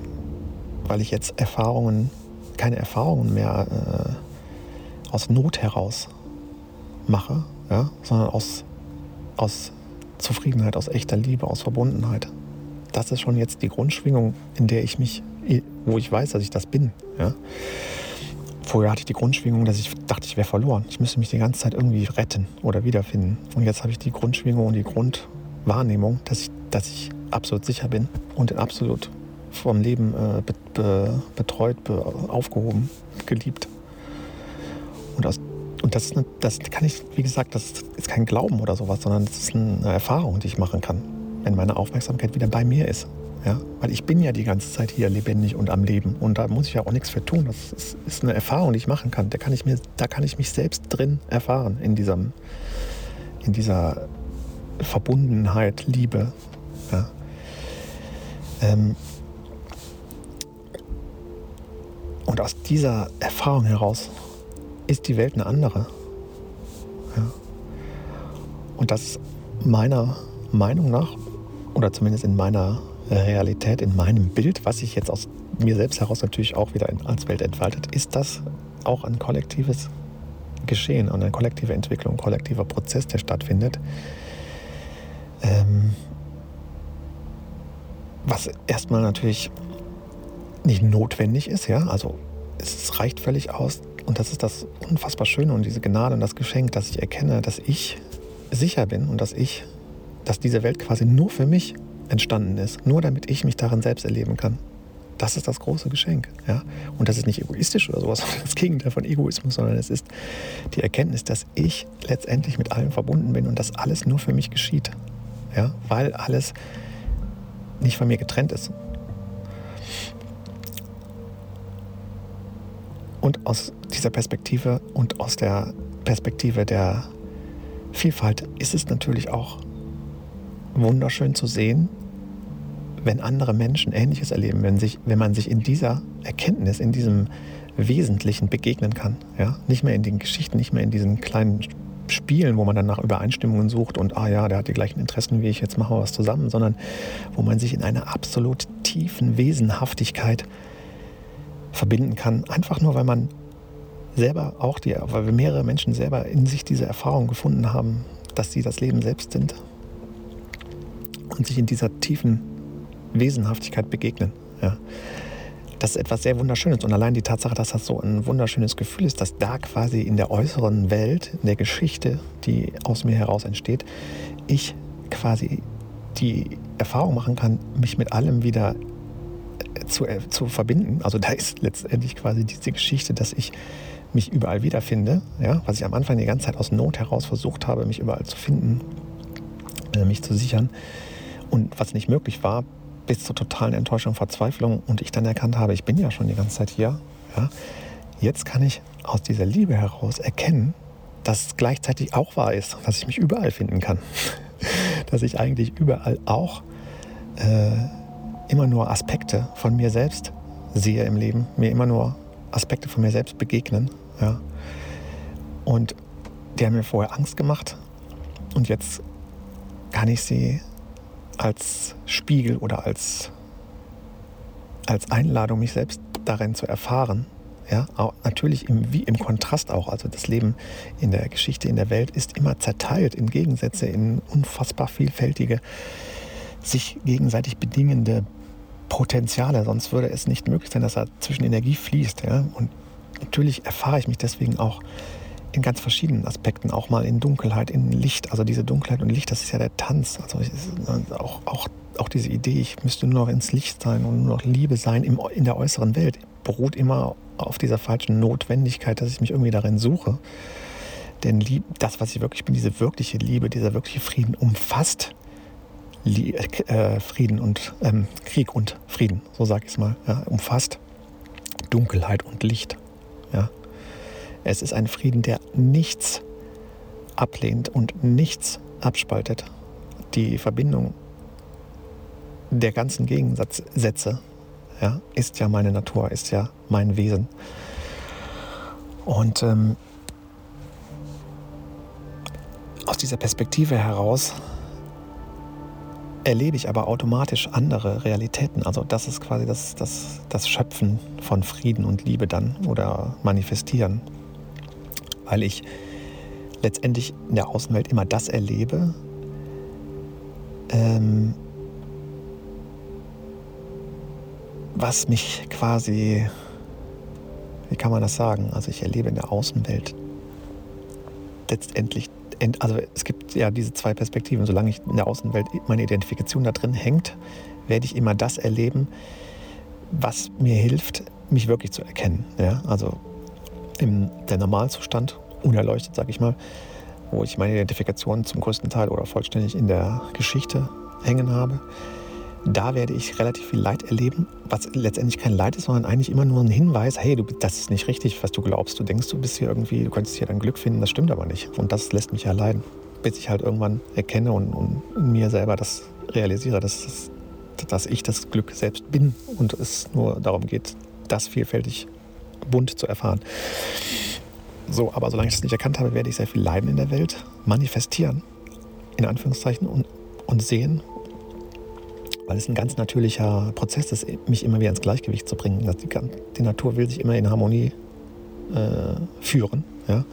[0.86, 2.10] weil ich jetzt Erfahrungen,
[2.58, 6.08] keine Erfahrungen mehr äh, aus Not heraus
[7.08, 8.64] mache, ja, sondern aus,
[9.38, 9.72] aus
[10.18, 12.28] Zufriedenheit, aus echter Liebe, aus Verbundenheit.
[12.92, 15.24] Das ist schon jetzt die Grundschwingung, in der ich mich,
[15.86, 16.92] wo ich weiß, dass ich das bin.
[17.18, 17.34] Ja.
[18.64, 20.86] Vorher hatte ich die Grundschwingung, dass ich dachte, ich wäre verloren.
[20.90, 23.38] Ich müsste mich die ganze Zeit irgendwie retten oder wiederfinden.
[23.56, 27.88] Und jetzt habe ich die Grundschwingung und die Grundwahrnehmung, dass ich, dass ich absolut sicher
[27.88, 29.10] bin und absolut
[29.52, 32.90] vom Leben äh, be, be, betreut, be, aufgehoben,
[33.26, 33.68] geliebt.
[35.18, 35.40] Und, aus,
[35.84, 39.26] und das, eine, das kann ich, wie gesagt, das ist kein Glauben oder sowas, sondern
[39.26, 41.02] das ist eine Erfahrung, die ich machen kann,
[41.44, 43.08] wenn meine Aufmerksamkeit wieder bei mir ist.
[43.46, 43.60] Ja?
[43.80, 46.68] Weil ich bin ja die ganze Zeit hier lebendig und am Leben und da muss
[46.68, 47.46] ich ja auch nichts für tun.
[47.46, 49.30] Das ist, ist eine Erfahrung, die ich machen kann.
[49.30, 52.32] Da kann ich, mir, da kann ich mich selbst drin erfahren, in, diesem,
[53.46, 54.08] in dieser
[54.80, 56.32] Verbundenheit, Liebe.
[56.92, 57.10] Ja?
[58.62, 58.96] Ähm
[62.26, 64.10] und aus dieser Erfahrung heraus
[64.88, 65.88] ist die Welt eine andere.
[67.16, 67.32] Ja.
[68.78, 69.20] Und das ist
[69.64, 70.18] meiner
[70.52, 71.16] Meinung nach,
[71.74, 75.28] oder zumindest in meiner Realität, in meinem Bild, was sich jetzt aus
[75.60, 78.42] mir selbst heraus natürlich auch wieder als Welt entfaltet, ist das
[78.84, 79.90] auch ein kollektives
[80.66, 83.80] Geschehen und eine kollektive Entwicklung, ein kollektiver Prozess, der stattfindet.
[85.42, 85.94] Ähm,
[88.26, 89.52] was erstmal natürlich
[90.64, 92.20] nicht notwendig ist, ja, also
[92.60, 96.36] es reicht völlig aus und das ist das unfassbar Schöne und diese Gnade und das
[96.36, 97.98] Geschenk, dass ich erkenne, dass ich
[98.52, 99.64] sicher bin und dass ich,
[100.26, 101.76] dass diese Welt quasi nur für mich
[102.10, 104.60] entstanden ist, nur damit ich mich darin selbst erleben kann.
[105.18, 106.28] Das ist das große Geschenk.
[106.48, 106.64] Ja?
[106.98, 110.06] Und das ist nicht egoistisch oder sowas, das Gegenteil von Egoismus, sondern es ist
[110.76, 114.50] die Erkenntnis, dass ich letztendlich mit allem verbunden bin und dass alles nur für mich
[114.50, 114.92] geschieht.
[115.56, 115.74] Ja?
[115.88, 116.54] Weil alles
[117.82, 118.72] nicht von mir getrennt ist.
[123.22, 125.74] Und aus dieser Perspektive und aus der
[126.06, 127.06] Perspektive der
[127.92, 129.60] Vielfalt ist es natürlich auch
[130.74, 131.90] wunderschön zu sehen,
[133.04, 137.28] wenn andere Menschen Ähnliches erleben, wenn, sich, wenn man sich in dieser Erkenntnis, in diesem
[137.78, 139.18] Wesentlichen begegnen kann.
[139.38, 139.58] Ja?
[139.68, 141.62] Nicht mehr in den Geschichten, nicht mehr in diesen kleinen
[142.12, 145.42] Spielen, wo man dann nach Übereinstimmungen sucht und, ah ja, der hat die gleichen Interessen
[145.42, 146.76] wie ich, jetzt machen wir was zusammen, sondern
[147.34, 150.44] wo man sich in einer absolut tiefen Wesenhaftigkeit
[151.72, 152.44] verbinden kann.
[152.50, 153.30] Einfach nur, weil man
[154.16, 158.62] selber auch die, weil mehrere Menschen selber in sich diese Erfahrung gefunden haben, dass sie
[158.62, 159.56] das Leben selbst sind
[161.30, 162.42] und sich in dieser tiefen
[163.14, 164.34] Wesenhaftigkeit begegnen.
[164.62, 164.78] Ja
[165.82, 166.84] das ist etwas sehr Wunderschönes.
[166.84, 170.16] Und allein die Tatsache, dass das so ein wunderschönes Gefühl ist, dass da quasi in
[170.16, 173.84] der äußeren Welt, in der Geschichte, die aus mir heraus entsteht,
[174.46, 174.76] ich
[175.10, 175.64] quasi
[176.18, 178.76] die Erfahrung machen kann, mich mit allem wieder
[179.74, 181.00] äh, zu, äh, zu verbinden.
[181.02, 183.52] Also da ist letztendlich quasi diese Geschichte, dass ich
[184.14, 187.66] mich überall wiederfinde, ja, was ich am Anfang die ganze Zeit aus Not heraus versucht
[187.66, 188.82] habe, mich überall zu finden,
[189.96, 190.70] äh, mich zu sichern.
[191.50, 192.66] Und was nicht möglich war,
[193.12, 196.34] bis zur totalen Enttäuschung, Verzweiflung und ich dann erkannt habe, ich bin ja schon die
[196.34, 197.02] ganze Zeit hier.
[197.36, 197.50] Ja,
[198.22, 200.74] jetzt kann ich aus dieser Liebe heraus erkennen,
[201.26, 203.98] dass es gleichzeitig auch wahr ist, dass ich mich überall finden kann.
[205.12, 206.64] dass ich eigentlich überall auch
[207.36, 207.72] äh,
[208.48, 210.32] immer nur Aspekte von mir selbst
[210.74, 212.16] sehe im Leben, mir immer nur
[212.52, 213.92] Aspekte von mir selbst begegnen.
[214.22, 214.40] Ja.
[215.66, 215.96] Und
[216.58, 217.76] die haben mir vorher Angst gemacht
[218.56, 219.02] und jetzt
[219.92, 220.62] kann ich sie
[221.38, 223.32] als Spiegel oder als,
[224.88, 227.26] als Einladung, mich selbst darin zu erfahren.
[227.70, 227.88] Ja,
[228.24, 229.88] natürlich im, wie im Kontrast auch.
[229.88, 230.56] Also das Leben
[231.00, 235.62] in der Geschichte, in der Welt ist immer zerteilt in Gegensätze, in unfassbar vielfältige,
[236.62, 238.26] sich gegenseitig bedingende
[238.90, 239.64] Potenziale.
[239.64, 242.24] Sonst würde es nicht möglich sein, dass da zwischen Energie fließt.
[242.26, 242.46] Ja?
[242.56, 242.70] Und
[243.22, 244.82] natürlich erfahre ich mich deswegen auch
[245.54, 248.32] in ganz verschiedenen Aspekten, auch mal in Dunkelheit, in Licht.
[248.32, 250.20] Also diese Dunkelheit und Licht, das ist ja der Tanz.
[250.22, 250.40] Also
[251.16, 254.44] auch, auch, auch diese Idee, ich müsste nur noch ins Licht sein und nur noch
[254.44, 259.22] Liebe sein im, in der äußeren Welt, beruht immer auf dieser falschen Notwendigkeit, dass ich
[259.22, 260.18] mich irgendwie darin suche.
[261.24, 265.14] Denn Lieb, das, was ich wirklich bin, diese wirkliche Liebe, dieser wirkliche Frieden umfasst
[266.04, 270.80] Lie äh, Frieden und ähm, Krieg und Frieden, so sage ich es mal, ja, umfasst
[271.70, 272.78] Dunkelheit und Licht.
[273.34, 273.50] Ja.
[274.44, 276.22] Es ist ein Frieden, der nichts
[277.16, 279.46] ablehnt und nichts abspaltet.
[280.16, 280.94] Die Verbindung
[282.50, 284.20] der ganzen Gegensätze
[284.82, 287.28] ja, ist ja meine Natur, ist ja mein Wesen.
[289.06, 289.78] Und ähm,
[292.88, 294.34] aus dieser Perspektive heraus
[296.24, 298.64] erlebe ich aber automatisch andere Realitäten.
[298.64, 304.02] Also das ist quasi das, das, das Schöpfen von Frieden und Liebe dann oder manifestieren.
[305.32, 305.64] Weil ich
[306.62, 308.94] letztendlich in der Außenwelt immer das erlebe,
[310.70, 311.34] ähm,
[314.76, 316.28] was mich quasi,
[317.70, 318.50] wie kann man das sagen?
[318.52, 319.96] Also ich erlebe in der Außenwelt
[321.50, 322.10] letztendlich,
[322.60, 324.46] also es gibt ja diese zwei Perspektiven.
[324.46, 327.16] Solange ich in der Außenwelt meine Identifikation da drin hängt,
[327.68, 328.90] werde ich immer das erleben,
[329.92, 332.26] was mir hilft, mich wirklich zu erkennen.
[332.38, 332.62] Ja?
[332.68, 332.98] Also
[333.82, 336.36] im der Normalzustand, unerleuchtet, sage ich mal,
[337.12, 340.70] wo ich meine Identifikation zum größten Teil oder vollständig in der Geschichte
[341.04, 341.60] hängen habe,
[342.46, 346.26] da werde ich relativ viel Leid erleben, was letztendlich kein Leid ist, sondern eigentlich immer
[346.26, 348.80] nur ein Hinweis, hey, du, das ist nicht richtig, was du glaubst.
[348.80, 351.26] Du denkst, du bist hier irgendwie, du könntest hier dein Glück finden, das stimmt aber
[351.26, 351.58] nicht.
[351.58, 352.64] Und das lässt mich ja leiden,
[353.04, 357.12] bis ich halt irgendwann erkenne und, und mir selber das realisiere, dass,
[357.68, 360.76] dass ich das Glück selbst bin und es nur darum geht,
[361.08, 361.88] das vielfältig
[362.50, 363.22] bunt zu erfahren.
[364.70, 366.92] So, aber solange ich das nicht erkannt habe, werde ich sehr viel Leiden in der
[366.92, 368.24] Welt manifestieren,
[368.98, 369.86] in Anführungszeichen, und,
[370.28, 370.82] und sehen
[372.32, 375.60] weil es ein ganz natürlicher Prozess ist, mich immer wieder ins Gleichgewicht zu bringen.
[375.60, 375.90] Die,
[376.38, 377.74] die Natur will sich immer in Harmonie
[378.54, 379.66] äh, führen.
[379.90, 380.06] Ja?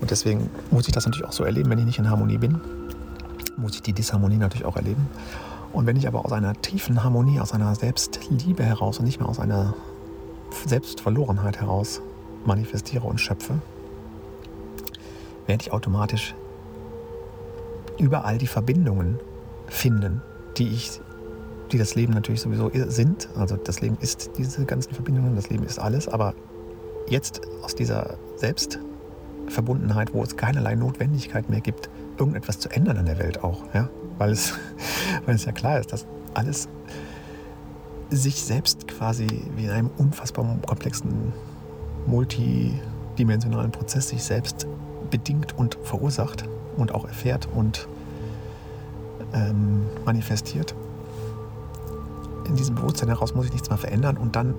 [0.00, 2.62] Und deswegen muss ich das natürlich auch so erleben, wenn ich nicht in Harmonie bin,
[3.58, 5.06] muss ich die Disharmonie natürlich auch erleben.
[5.74, 9.28] Und wenn ich aber aus einer tiefen Harmonie, aus einer Selbstliebe heraus und nicht mehr
[9.28, 9.74] aus einer
[10.66, 12.00] Selbstverlorenheit heraus
[12.44, 13.60] manifestiere und schöpfe,
[15.46, 16.34] werde ich automatisch
[17.98, 19.18] überall die Verbindungen
[19.68, 20.22] finden,
[20.56, 21.00] die ich,
[21.70, 23.28] die das Leben natürlich sowieso sind.
[23.36, 26.34] Also das Leben ist diese ganzen Verbindungen, das Leben ist alles, aber
[27.08, 33.18] jetzt aus dieser Selbstverbundenheit, wo es keinerlei Notwendigkeit mehr gibt, irgendetwas zu ändern an der
[33.18, 33.88] Welt auch, ja?
[34.18, 34.54] weil, es,
[35.26, 36.68] weil es ja klar ist, dass alles
[38.16, 41.32] sich selbst quasi wie in einem unfassbar komplexen,
[42.06, 44.66] multidimensionalen Prozess sich selbst
[45.10, 46.44] bedingt und verursacht
[46.76, 47.88] und auch erfährt und
[49.32, 50.74] ähm, manifestiert.
[52.46, 54.54] In diesem Bewusstsein heraus muss ich nichts mehr verändern und dann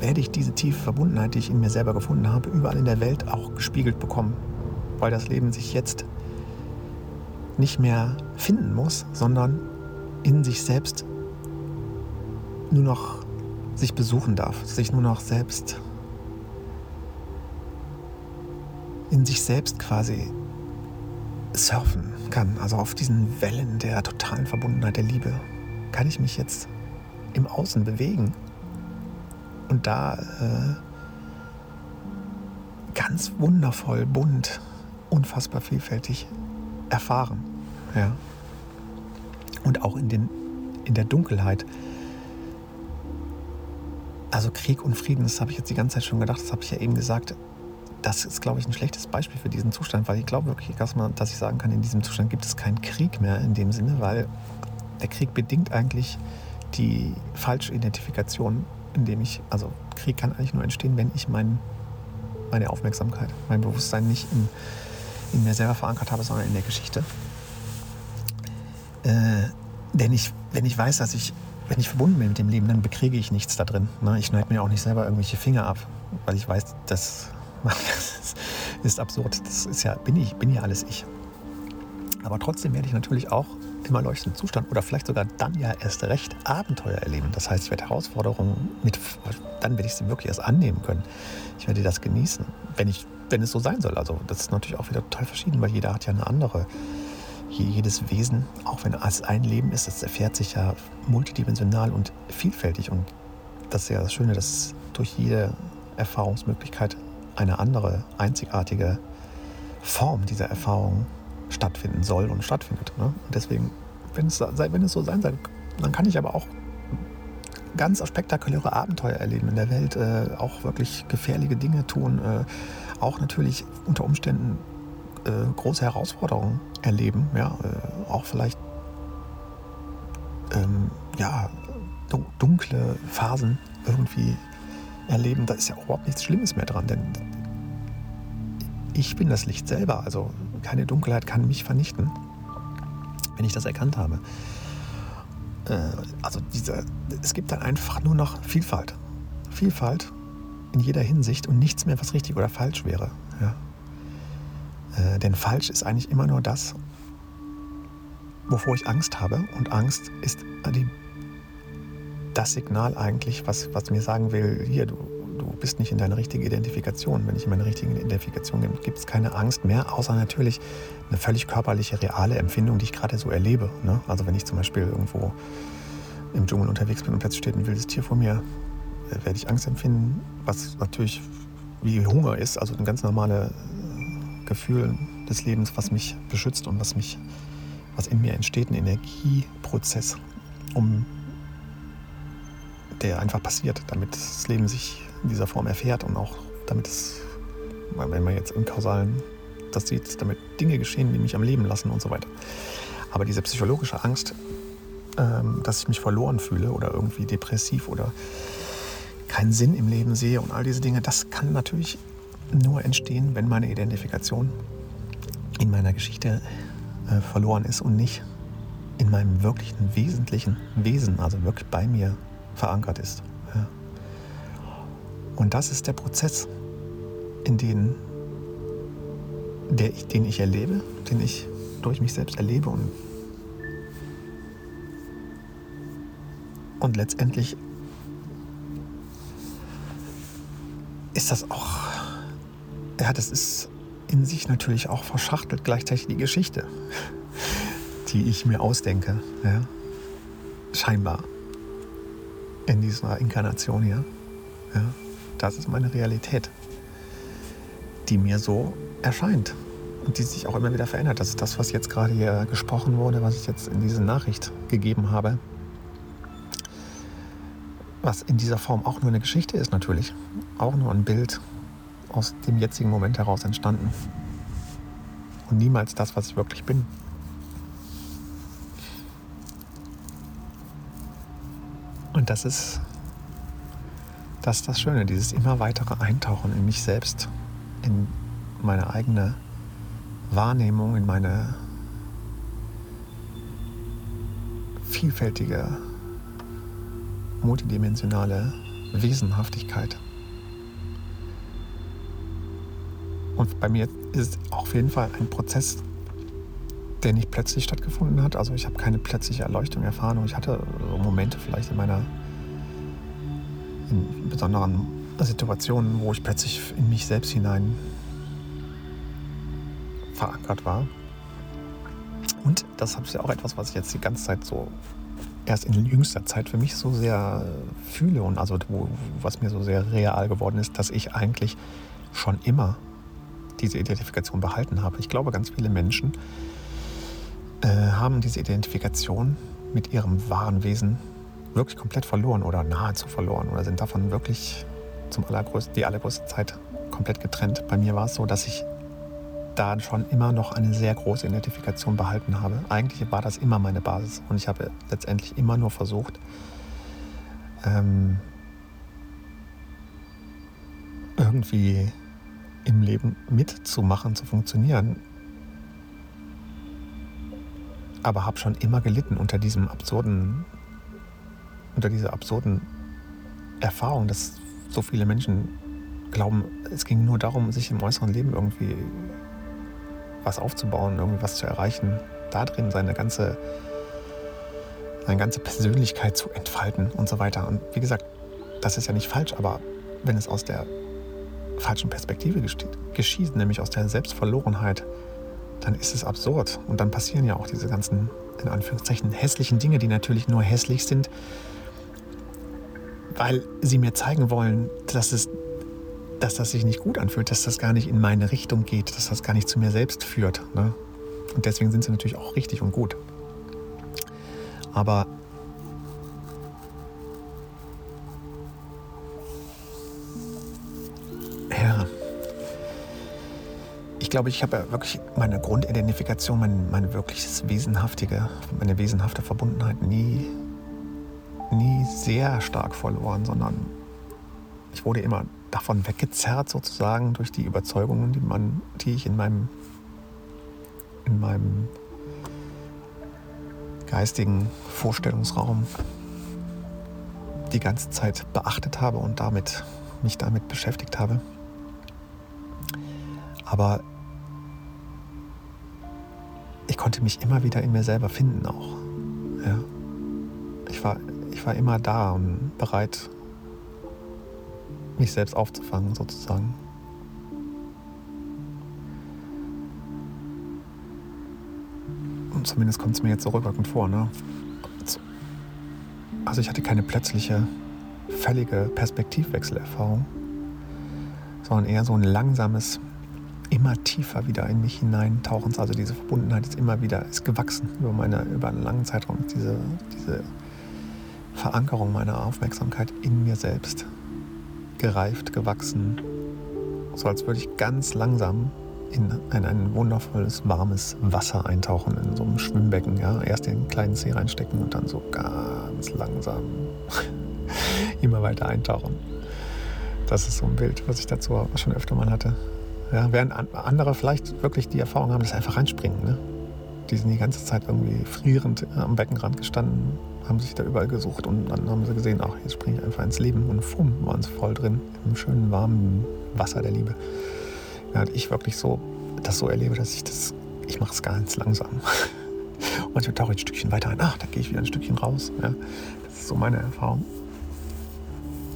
[0.00, 3.00] werde ich diese tiefe Verbundenheit, die ich in mir selber gefunden habe, überall in der
[3.00, 4.34] Welt auch gespiegelt bekommen,
[4.98, 6.04] weil das Leben sich jetzt
[7.56, 9.58] nicht mehr finden muss, sondern
[10.22, 11.04] in sich selbst
[12.70, 13.24] nur noch
[13.74, 15.80] sich besuchen darf, sich nur noch selbst
[19.10, 20.30] in sich selbst quasi
[21.54, 25.32] surfen kann, also auf diesen Wellen der totalen Verbundenheit der Liebe,
[25.92, 26.68] kann ich mich jetzt
[27.32, 28.32] im Außen bewegen
[29.68, 30.74] und da äh,
[32.94, 34.60] ganz wundervoll, bunt,
[35.10, 36.26] unfassbar vielfältig
[36.90, 37.44] erfahren.
[37.94, 38.12] Ja.
[39.64, 40.28] Und auch in, den,
[40.84, 41.64] in der Dunkelheit.
[44.30, 46.62] Also Krieg und Frieden, das habe ich jetzt die ganze Zeit schon gedacht, das habe
[46.62, 47.34] ich ja eben gesagt,
[48.02, 50.94] das ist, glaube ich, ein schlechtes Beispiel für diesen Zustand, weil ich glaube wirklich, dass,
[51.30, 54.28] ich sagen kann, in diesem Zustand gibt es keinen Krieg mehr in dem Sinne, weil
[55.00, 56.18] der Krieg bedingt eigentlich
[56.74, 58.64] die falsche Identifikation,
[58.94, 61.58] indem ich, also Krieg kann eigentlich nur entstehen, wenn ich mein,
[62.50, 64.48] meine Aufmerksamkeit, mein Bewusstsein nicht in,
[65.32, 67.02] in mir selber verankert habe, sondern in der Geschichte.
[69.04, 69.48] Äh,
[69.92, 71.32] denn ich, wenn ich weiß, dass ich,
[71.68, 73.88] wenn ich verbunden bin mit dem Leben, dann bekriege ich nichts da drin.
[74.00, 74.18] Ne?
[74.18, 75.78] Ich schneide mir auch nicht selber irgendwelche Finger ab,
[76.24, 77.30] weil ich weiß, dass
[77.64, 78.34] das
[78.82, 79.40] ist absurd.
[79.46, 81.04] Das ist ja, bin ich, bin ja alles ich.
[82.24, 83.46] Aber trotzdem werde ich natürlich auch
[83.88, 87.28] im erleuchteten Zustand oder vielleicht sogar dann ja erst recht Abenteuer erleben.
[87.32, 88.98] Das heißt, ich werde Herausforderungen mit,
[89.60, 91.02] dann werde ich sie wirklich erst annehmen können.
[91.58, 92.44] Ich werde das genießen,
[92.76, 93.96] wenn, ich, wenn es so sein soll.
[93.96, 96.66] Also das ist natürlich auch wieder total verschieden, weil jeder hat ja eine andere.
[97.50, 100.74] Jedes Wesen, auch wenn es ein Leben ist, das erfährt sich ja
[101.06, 102.90] multidimensional und vielfältig.
[102.90, 103.04] Und
[103.70, 105.52] das ist ja das Schöne, dass durch jede
[105.96, 106.96] Erfahrungsmöglichkeit
[107.36, 108.98] eine andere, einzigartige
[109.80, 111.06] Form dieser Erfahrung
[111.48, 112.92] stattfinden soll und stattfindet.
[112.98, 113.06] Ne?
[113.06, 113.70] Und deswegen,
[114.14, 115.38] wenn es, wenn es so sein soll,
[115.80, 116.46] dann kann ich aber auch
[117.76, 122.44] ganz spektakuläre Abenteuer erleben in der Welt, äh, auch wirklich gefährliche Dinge tun, äh,
[123.00, 124.58] auch natürlich unter Umständen
[125.28, 128.58] äh, große Herausforderungen erleben, ja, äh, auch vielleicht
[130.54, 131.50] ähm, ja,
[132.38, 134.36] dunkle Phasen irgendwie
[135.08, 137.00] erleben, da ist ja auch überhaupt nichts Schlimmes mehr dran, denn
[138.94, 140.30] ich bin das Licht selber, also
[140.62, 142.10] keine Dunkelheit kann mich vernichten,
[143.36, 144.18] wenn ich das erkannt habe.
[145.68, 145.78] Äh,
[146.22, 146.84] also diese,
[147.22, 148.94] es gibt dann einfach nur noch Vielfalt.
[149.50, 150.12] Vielfalt
[150.72, 153.10] in jeder Hinsicht und nichts mehr, was richtig oder falsch wäre.
[153.40, 153.54] Ja.
[154.98, 156.74] Äh, denn falsch ist eigentlich immer nur das,
[158.48, 159.44] wovor ich Angst habe.
[159.56, 160.40] Und Angst ist
[160.74, 160.86] die,
[162.34, 164.96] das Signal eigentlich, was, was mir sagen will, hier, du,
[165.38, 167.26] du bist nicht in deiner richtigen Identifikation.
[167.26, 170.60] Wenn ich in meiner richtigen Identifikation bin, gibt es keine Angst mehr, außer natürlich
[171.08, 173.70] eine völlig körperliche, reale Empfindung, die ich gerade so erlebe.
[173.82, 174.00] Ne?
[174.08, 175.32] Also wenn ich zum Beispiel irgendwo
[176.34, 178.42] im Dschungel unterwegs bin und plötzlich steht ein wildes Tier vor mir,
[179.10, 181.22] äh, werde ich Angst empfinden, was natürlich
[181.82, 183.54] wie Hunger ist, also ein ganz normales äh,
[184.48, 187.18] Gefühl des Lebens, was mich beschützt und was mich,
[187.96, 190.16] was in mir entsteht, ein Energieprozess,
[190.74, 191.04] um
[193.02, 197.20] der einfach passiert, damit das Leben sich in dieser Form erfährt und auch damit es,
[197.94, 199.22] wenn man jetzt im Kausalen
[199.72, 202.28] das sieht, damit Dinge geschehen, die mich am Leben lassen und so weiter.
[203.10, 204.34] Aber diese psychologische Angst,
[205.18, 208.12] ähm, dass ich mich verloren fühle oder irgendwie depressiv oder
[209.28, 211.98] keinen Sinn im Leben sehe und all diese Dinge, das kann natürlich
[212.52, 214.50] nur entstehen, wenn meine Identifikation
[215.60, 216.40] in meiner Geschichte
[217.10, 218.22] äh, verloren ist und nicht
[218.98, 222.16] in meinem wirklichen wesentlichen Wesen, also wirklich bei mir
[222.54, 223.22] verankert ist.
[223.54, 223.68] Ja.
[225.36, 226.48] Und das ist der Prozess,
[227.44, 227.94] in den,
[229.70, 231.46] der ich, den ich erlebe, den ich
[231.82, 232.90] durch mich selbst erlebe und,
[236.80, 237.56] und letztendlich
[241.14, 241.87] ist das auch,
[243.00, 243.68] ja, das ist
[244.08, 246.66] in sich natürlich auch verschachtelt gleichzeitig die Geschichte,
[248.08, 249.62] die ich mir ausdenke, ja,
[250.72, 251.22] scheinbar
[252.66, 254.04] in dieser Inkarnation hier.
[254.74, 254.82] Ja,
[255.38, 256.50] das ist meine Realität,
[258.08, 259.54] die mir so erscheint
[260.04, 261.20] und die sich auch immer wieder verändert.
[261.20, 264.52] Das ist das, was jetzt gerade hier gesprochen wurde, was ich jetzt in diese Nachricht
[264.68, 265.38] gegeben habe.
[268.02, 270.14] Was in dieser Form auch nur eine Geschichte ist natürlich.
[270.56, 271.40] Auch nur ein Bild
[272.10, 273.92] aus dem jetzigen Moment heraus entstanden.
[275.50, 276.84] Und niemals das, was ich wirklich bin.
[282.12, 282.80] Und das ist,
[284.42, 287.28] das ist das Schöne, dieses immer weitere Eintauchen in mich selbst,
[287.82, 288.08] in
[288.60, 289.34] meine eigene
[290.30, 291.54] Wahrnehmung, in meine
[294.84, 295.68] vielfältige,
[297.42, 298.52] multidimensionale
[298.92, 299.96] Wesenhaftigkeit.
[303.38, 305.78] Und bei mir ist es auf jeden Fall ein Prozess,
[307.04, 308.34] der nicht plötzlich stattgefunden hat.
[308.34, 310.58] Also ich habe keine plötzliche Erleuchtung erfahren und ich hatte
[310.90, 312.02] so Momente vielleicht in meiner
[313.90, 314.86] in besonderen
[315.20, 317.74] Situationen, wo ich plötzlich in mich selbst hinein
[320.14, 320.86] verankert war.
[322.44, 324.66] Und das ist ja auch etwas, was ich jetzt die ganze Zeit so
[325.46, 327.46] erst in jüngster Zeit für mich so sehr
[327.88, 328.88] fühle und also wo,
[329.22, 331.56] was mir so sehr real geworden ist, dass ich eigentlich
[332.12, 332.76] schon immer
[333.60, 334.98] diese Identifikation behalten habe.
[334.98, 336.12] Ich glaube, ganz viele Menschen
[337.62, 339.36] äh, haben diese Identifikation
[339.74, 340.98] mit ihrem wahren Wesen
[341.54, 344.64] wirklich komplett verloren oder nahezu verloren oder sind davon wirklich
[345.10, 346.58] zum allergrößten, die allergrößte Zeit
[346.90, 347.64] komplett getrennt.
[347.68, 348.64] Bei mir war es so, dass ich
[349.54, 352.60] da schon immer noch eine sehr große Identifikation behalten habe.
[352.68, 356.20] Eigentlich war das immer meine Basis und ich habe letztendlich immer nur versucht,
[357.64, 358.18] ähm,
[361.16, 361.90] irgendwie
[362.68, 364.96] im Leben mitzumachen, zu funktionieren
[368.02, 370.44] aber habe schon immer gelitten unter diesem absurden,
[371.76, 372.62] unter dieser absurden
[373.60, 374.34] Erfahrung, dass
[374.68, 375.58] so viele Menschen
[376.10, 378.76] glauben, es ging nur darum, sich im äußeren Leben irgendwie
[380.24, 381.98] was aufzubauen, irgendwas zu erreichen,
[382.30, 383.36] da drin seine ganze,
[385.06, 387.46] seine ganze Persönlichkeit zu entfalten und so weiter.
[387.46, 388.04] Und wie gesagt,
[388.62, 389.60] das ist ja nicht falsch, aber
[390.02, 390.66] wenn es aus der
[391.58, 392.40] falschen Perspektive
[392.94, 394.84] geschieht, nämlich aus der Selbstverlorenheit,
[395.60, 396.60] dann ist es absurd.
[396.66, 398.10] Und dann passieren ja auch diese ganzen,
[398.42, 401.10] in Anführungszeichen, hässlichen Dinge, die natürlich nur hässlich sind,
[403.16, 405.28] weil sie mir zeigen wollen, dass, es,
[406.20, 409.08] dass das sich nicht gut anfühlt, dass das gar nicht in meine Richtung geht, dass
[409.08, 410.42] das gar nicht zu mir selbst führt.
[410.54, 410.72] Ne?
[411.34, 412.96] Und deswegen sind sie natürlich auch richtig und gut.
[414.72, 415.06] Aber
[424.08, 429.82] ich glaube, ich habe ja wirklich meine Grundidentifikation, mein, mein wirkliches Wesenhaftige, meine wesenhafte Verbundenheit
[429.82, 430.30] nie,
[431.50, 433.66] nie sehr stark verloren, sondern
[434.72, 439.50] ich wurde immer davon weggezerrt sozusagen durch die Überzeugungen, die, man, die ich in meinem,
[441.04, 441.68] in meinem
[443.88, 445.66] geistigen Vorstellungsraum
[447.52, 449.64] die ganze Zeit beachtet habe und damit,
[450.02, 451.20] mich damit beschäftigt habe.
[453.44, 453.80] Aber
[456.68, 458.76] ich konnte mich immer wieder in mir selber finden auch.
[459.44, 459.58] Ja.
[460.68, 461.00] Ich, war,
[461.32, 463.10] ich war immer da und bereit,
[464.98, 466.54] mich selbst aufzufangen sozusagen.
[472.34, 473.88] Und zumindest kommt es mir jetzt so rückwirkend vor.
[473.88, 474.08] Ne?
[476.24, 477.42] Also ich hatte keine plötzliche,
[478.08, 480.04] völlige Perspektivwechselerfahrung,
[481.42, 482.78] sondern eher so ein langsames,
[483.50, 485.56] immer tiefer wieder in mich hineintauchen.
[485.58, 489.18] Also diese Verbundenheit ist immer wieder ist gewachsen über, meine, über einen langen Zeitraum.
[489.34, 489.56] Diese,
[489.94, 490.22] diese
[491.34, 493.86] Verankerung meiner Aufmerksamkeit in mir selbst
[494.78, 496.00] gereift, gewachsen,
[496.94, 498.50] so als würde ich ganz langsam
[498.90, 502.96] in ein, ein wundervolles, warmes Wasser eintauchen, in so einem Schwimmbecken.
[502.96, 503.22] Ja?
[503.22, 506.42] Erst den kleinen Zeh reinstecken und dann so ganz langsam
[508.00, 508.94] immer weiter eintauchen.
[510.08, 512.34] Das ist so ein Bild, was ich dazu schon öfter mal hatte.
[512.92, 516.02] Ja, während andere vielleicht wirklich die Erfahrung haben, dass sie einfach reinspringen.
[516.02, 516.18] Ne?
[516.90, 521.26] Die sind die ganze Zeit irgendwie frierend am Beckenrand gestanden, haben sich da überall gesucht
[521.26, 524.22] und dann haben sie gesehen, ach, jetzt springe ich einfach ins Leben und fumm, waren
[524.22, 526.94] sie voll drin, im schönen, warmen Wasser der Liebe.
[527.92, 528.78] Während ich wirklich so
[529.22, 530.32] das so erlebe, dass ich das,
[530.66, 531.68] ich mache es ganz langsam.
[532.94, 535.30] Und ich tauche ein Stückchen weiter ein, ach, da gehe ich wieder ein Stückchen raus.
[535.42, 535.52] Ja,
[536.04, 537.04] das ist so meine Erfahrung.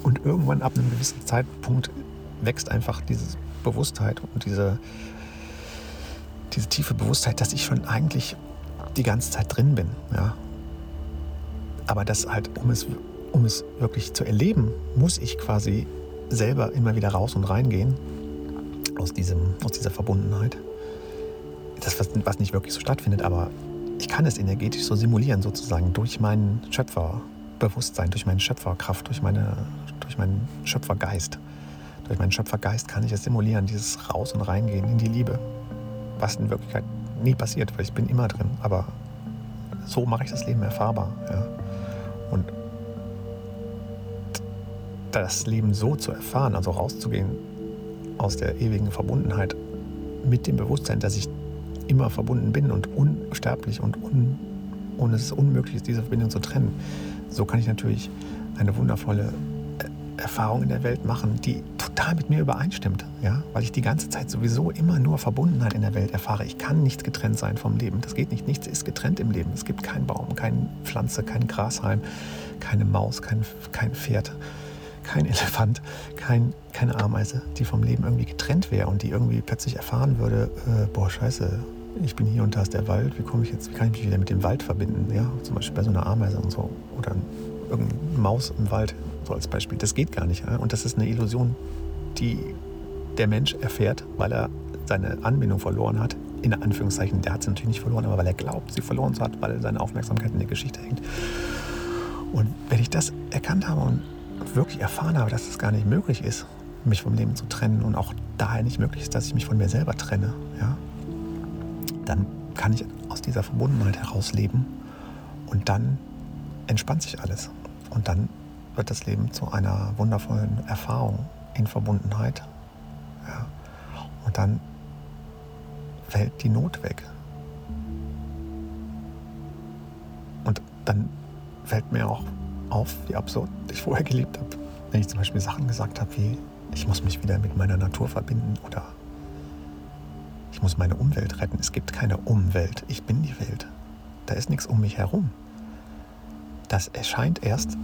[0.02, 1.90] Und irgendwann ab einem gewissen Zeitpunkt
[2.40, 3.24] wächst einfach diese
[3.62, 4.78] Bewusstheit und diese,
[6.52, 8.36] diese tiefe Bewusstheit, dass ich schon eigentlich
[8.96, 9.88] die ganze Zeit drin bin.
[10.14, 10.34] Ja.
[11.86, 12.86] Aber das halt, um es,
[13.32, 15.86] um es wirklich zu erleben, muss ich quasi
[16.28, 17.94] selber immer wieder raus und reingehen
[18.98, 20.56] aus, diesem, aus dieser Verbundenheit.
[21.80, 23.50] Das, was, was nicht wirklich so stattfindet, aber
[23.98, 29.56] ich kann es energetisch so simulieren, sozusagen, durch mein Schöpferbewusstsein, durch meine Schöpferkraft, durch, meine,
[30.00, 31.38] durch meinen Schöpfergeist.
[32.06, 35.38] Durch meinen Schöpfergeist kann ich es simulieren, dieses Raus- und Reingehen in die Liebe.
[36.18, 36.84] Was in Wirklichkeit
[37.22, 38.50] nie passiert, weil ich bin immer drin.
[38.62, 38.86] Aber
[39.86, 41.12] so mache ich das Leben erfahrbar.
[41.30, 41.46] Ja.
[42.30, 42.44] Und
[45.12, 47.30] das Leben so zu erfahren, also rauszugehen
[48.18, 49.54] aus der ewigen Verbundenheit
[50.24, 51.28] mit dem Bewusstsein, dass ich
[51.88, 54.38] immer verbunden bin und unsterblich und, un,
[54.96, 56.72] und es ist unmöglich diese Verbindung zu trennen.
[57.28, 58.10] So kann ich natürlich
[58.58, 59.32] eine wundervolle
[60.16, 61.62] Erfahrung in der Welt machen, die
[61.94, 63.42] total mit mir übereinstimmt, ja?
[63.52, 66.44] weil ich die ganze Zeit sowieso immer nur Verbundenheit in der Welt erfahre.
[66.44, 68.00] Ich kann nicht getrennt sein vom Leben.
[68.00, 68.46] Das geht nicht.
[68.46, 69.50] Nichts ist getrennt im Leben.
[69.54, 72.00] Es gibt keinen Baum, keine Pflanze, kein Grashalm,
[72.60, 74.32] keine Maus, kein, kein Pferd,
[75.02, 75.82] kein Elefant,
[76.16, 80.50] kein, keine Ameise, die vom Leben irgendwie getrennt wäre und die irgendwie plötzlich erfahren würde,
[80.66, 81.58] äh, boah, scheiße,
[82.02, 83.92] ich bin hier und da ist der Wald, wie komme ich jetzt, wie kann ich
[83.92, 85.12] mich wieder mit dem Wald verbinden?
[85.14, 86.70] Ja, zum Beispiel bei so einer Ameise und so.
[86.98, 87.14] Oder
[87.68, 89.76] irgendeine Maus im Wald, so als Beispiel.
[89.76, 90.44] Das geht gar nicht.
[90.58, 91.54] Und das ist eine Illusion,
[92.18, 92.38] die
[93.18, 94.48] der Mensch erfährt, weil er
[94.86, 96.16] seine Anbindung verloren hat.
[96.42, 99.22] In Anführungszeichen, der hat sie natürlich nicht verloren, aber weil er glaubt, sie verloren zu
[99.22, 101.00] hat, weil seine Aufmerksamkeit in der Geschichte hängt.
[102.32, 104.02] Und wenn ich das erkannt habe und
[104.54, 106.46] wirklich erfahren habe, dass es gar nicht möglich ist,
[106.84, 109.56] mich vom Leben zu trennen und auch daher nicht möglich ist, dass ich mich von
[109.56, 110.76] mir selber trenne, ja,
[112.04, 114.66] dann kann ich aus dieser Verbundenheit heraus leben
[115.46, 115.98] und dann
[116.66, 117.50] entspannt sich alles.
[117.90, 118.28] Und dann
[118.74, 121.18] wird das Leben zu einer wundervollen Erfahrung
[121.54, 122.42] in Verbundenheit.
[123.26, 123.46] Ja.
[124.24, 124.60] Und dann
[126.08, 127.02] fällt die Not weg.
[130.44, 131.08] Und dann
[131.64, 132.22] fällt mir auch
[132.70, 134.48] auf, wie absurd ich vorher gelebt habe.
[134.90, 136.36] Wenn ich zum Beispiel Sachen gesagt habe wie,
[136.74, 138.82] ich muss mich wieder mit meiner Natur verbinden oder
[140.52, 141.58] ich muss meine Umwelt retten.
[141.60, 143.66] Es gibt keine Umwelt, ich bin die Welt.
[144.26, 145.30] Da ist nichts um mich herum.
[146.68, 147.76] Das erscheint erst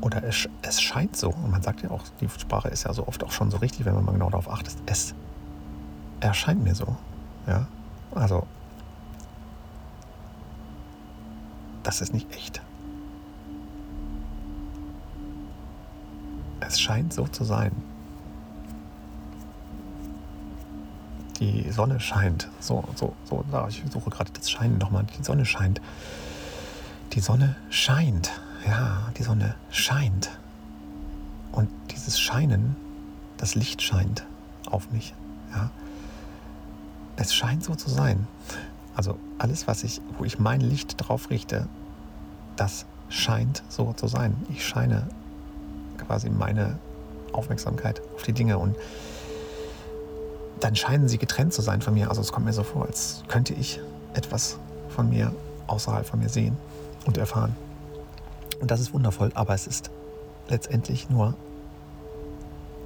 [0.00, 3.06] oder es, es scheint so, und man sagt ja auch, die Sprache ist ja so
[3.06, 5.14] oft auch schon so richtig, wenn man mal genau darauf achtet, es
[6.20, 6.96] erscheint mir so.
[7.46, 7.66] Ja?
[8.14, 8.46] Also,
[11.82, 12.60] das ist nicht echt.
[16.60, 17.72] Es scheint so zu sein.
[21.40, 22.48] Die Sonne scheint.
[22.60, 25.04] So, so, so, ich suche gerade das Scheinen nochmal.
[25.18, 25.80] Die Sonne scheint.
[27.12, 28.30] Die Sonne scheint.
[28.66, 30.30] Ja, die Sonne scheint.
[31.52, 32.76] Und dieses Scheinen,
[33.36, 34.26] das Licht scheint
[34.70, 35.14] auf mich.
[35.52, 35.70] Ja.
[37.16, 38.26] es scheint so zu sein.
[38.94, 41.66] Also alles, was ich, wo ich mein Licht drauf richte,
[42.56, 44.36] das scheint so zu sein.
[44.48, 45.08] Ich scheine
[45.98, 46.78] quasi meine
[47.32, 48.76] Aufmerksamkeit auf die Dinge und
[50.60, 52.10] dann scheinen sie getrennt zu sein von mir.
[52.10, 53.80] Also es kommt mir so vor, als könnte ich
[54.14, 54.58] etwas
[54.90, 55.32] von mir
[55.66, 56.56] außerhalb von mir sehen
[57.06, 57.56] und erfahren.
[58.60, 59.90] Und das ist wundervoll, aber es ist
[60.48, 61.34] letztendlich nur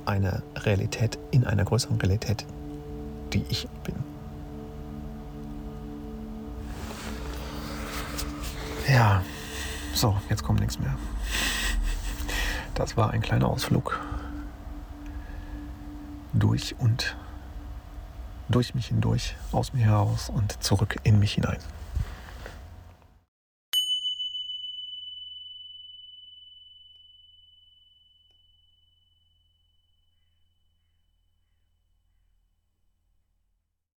[0.06, 2.46] eine Realität in einer größeren Realität,
[3.32, 3.94] die ich bin.
[8.88, 9.22] Ja,
[9.94, 10.94] so, jetzt kommt nichts mehr.
[12.74, 13.98] Das war ein kleiner Ausflug
[16.32, 17.16] durch und
[18.48, 21.58] durch mich hindurch, aus mir heraus und zurück in mich hinein.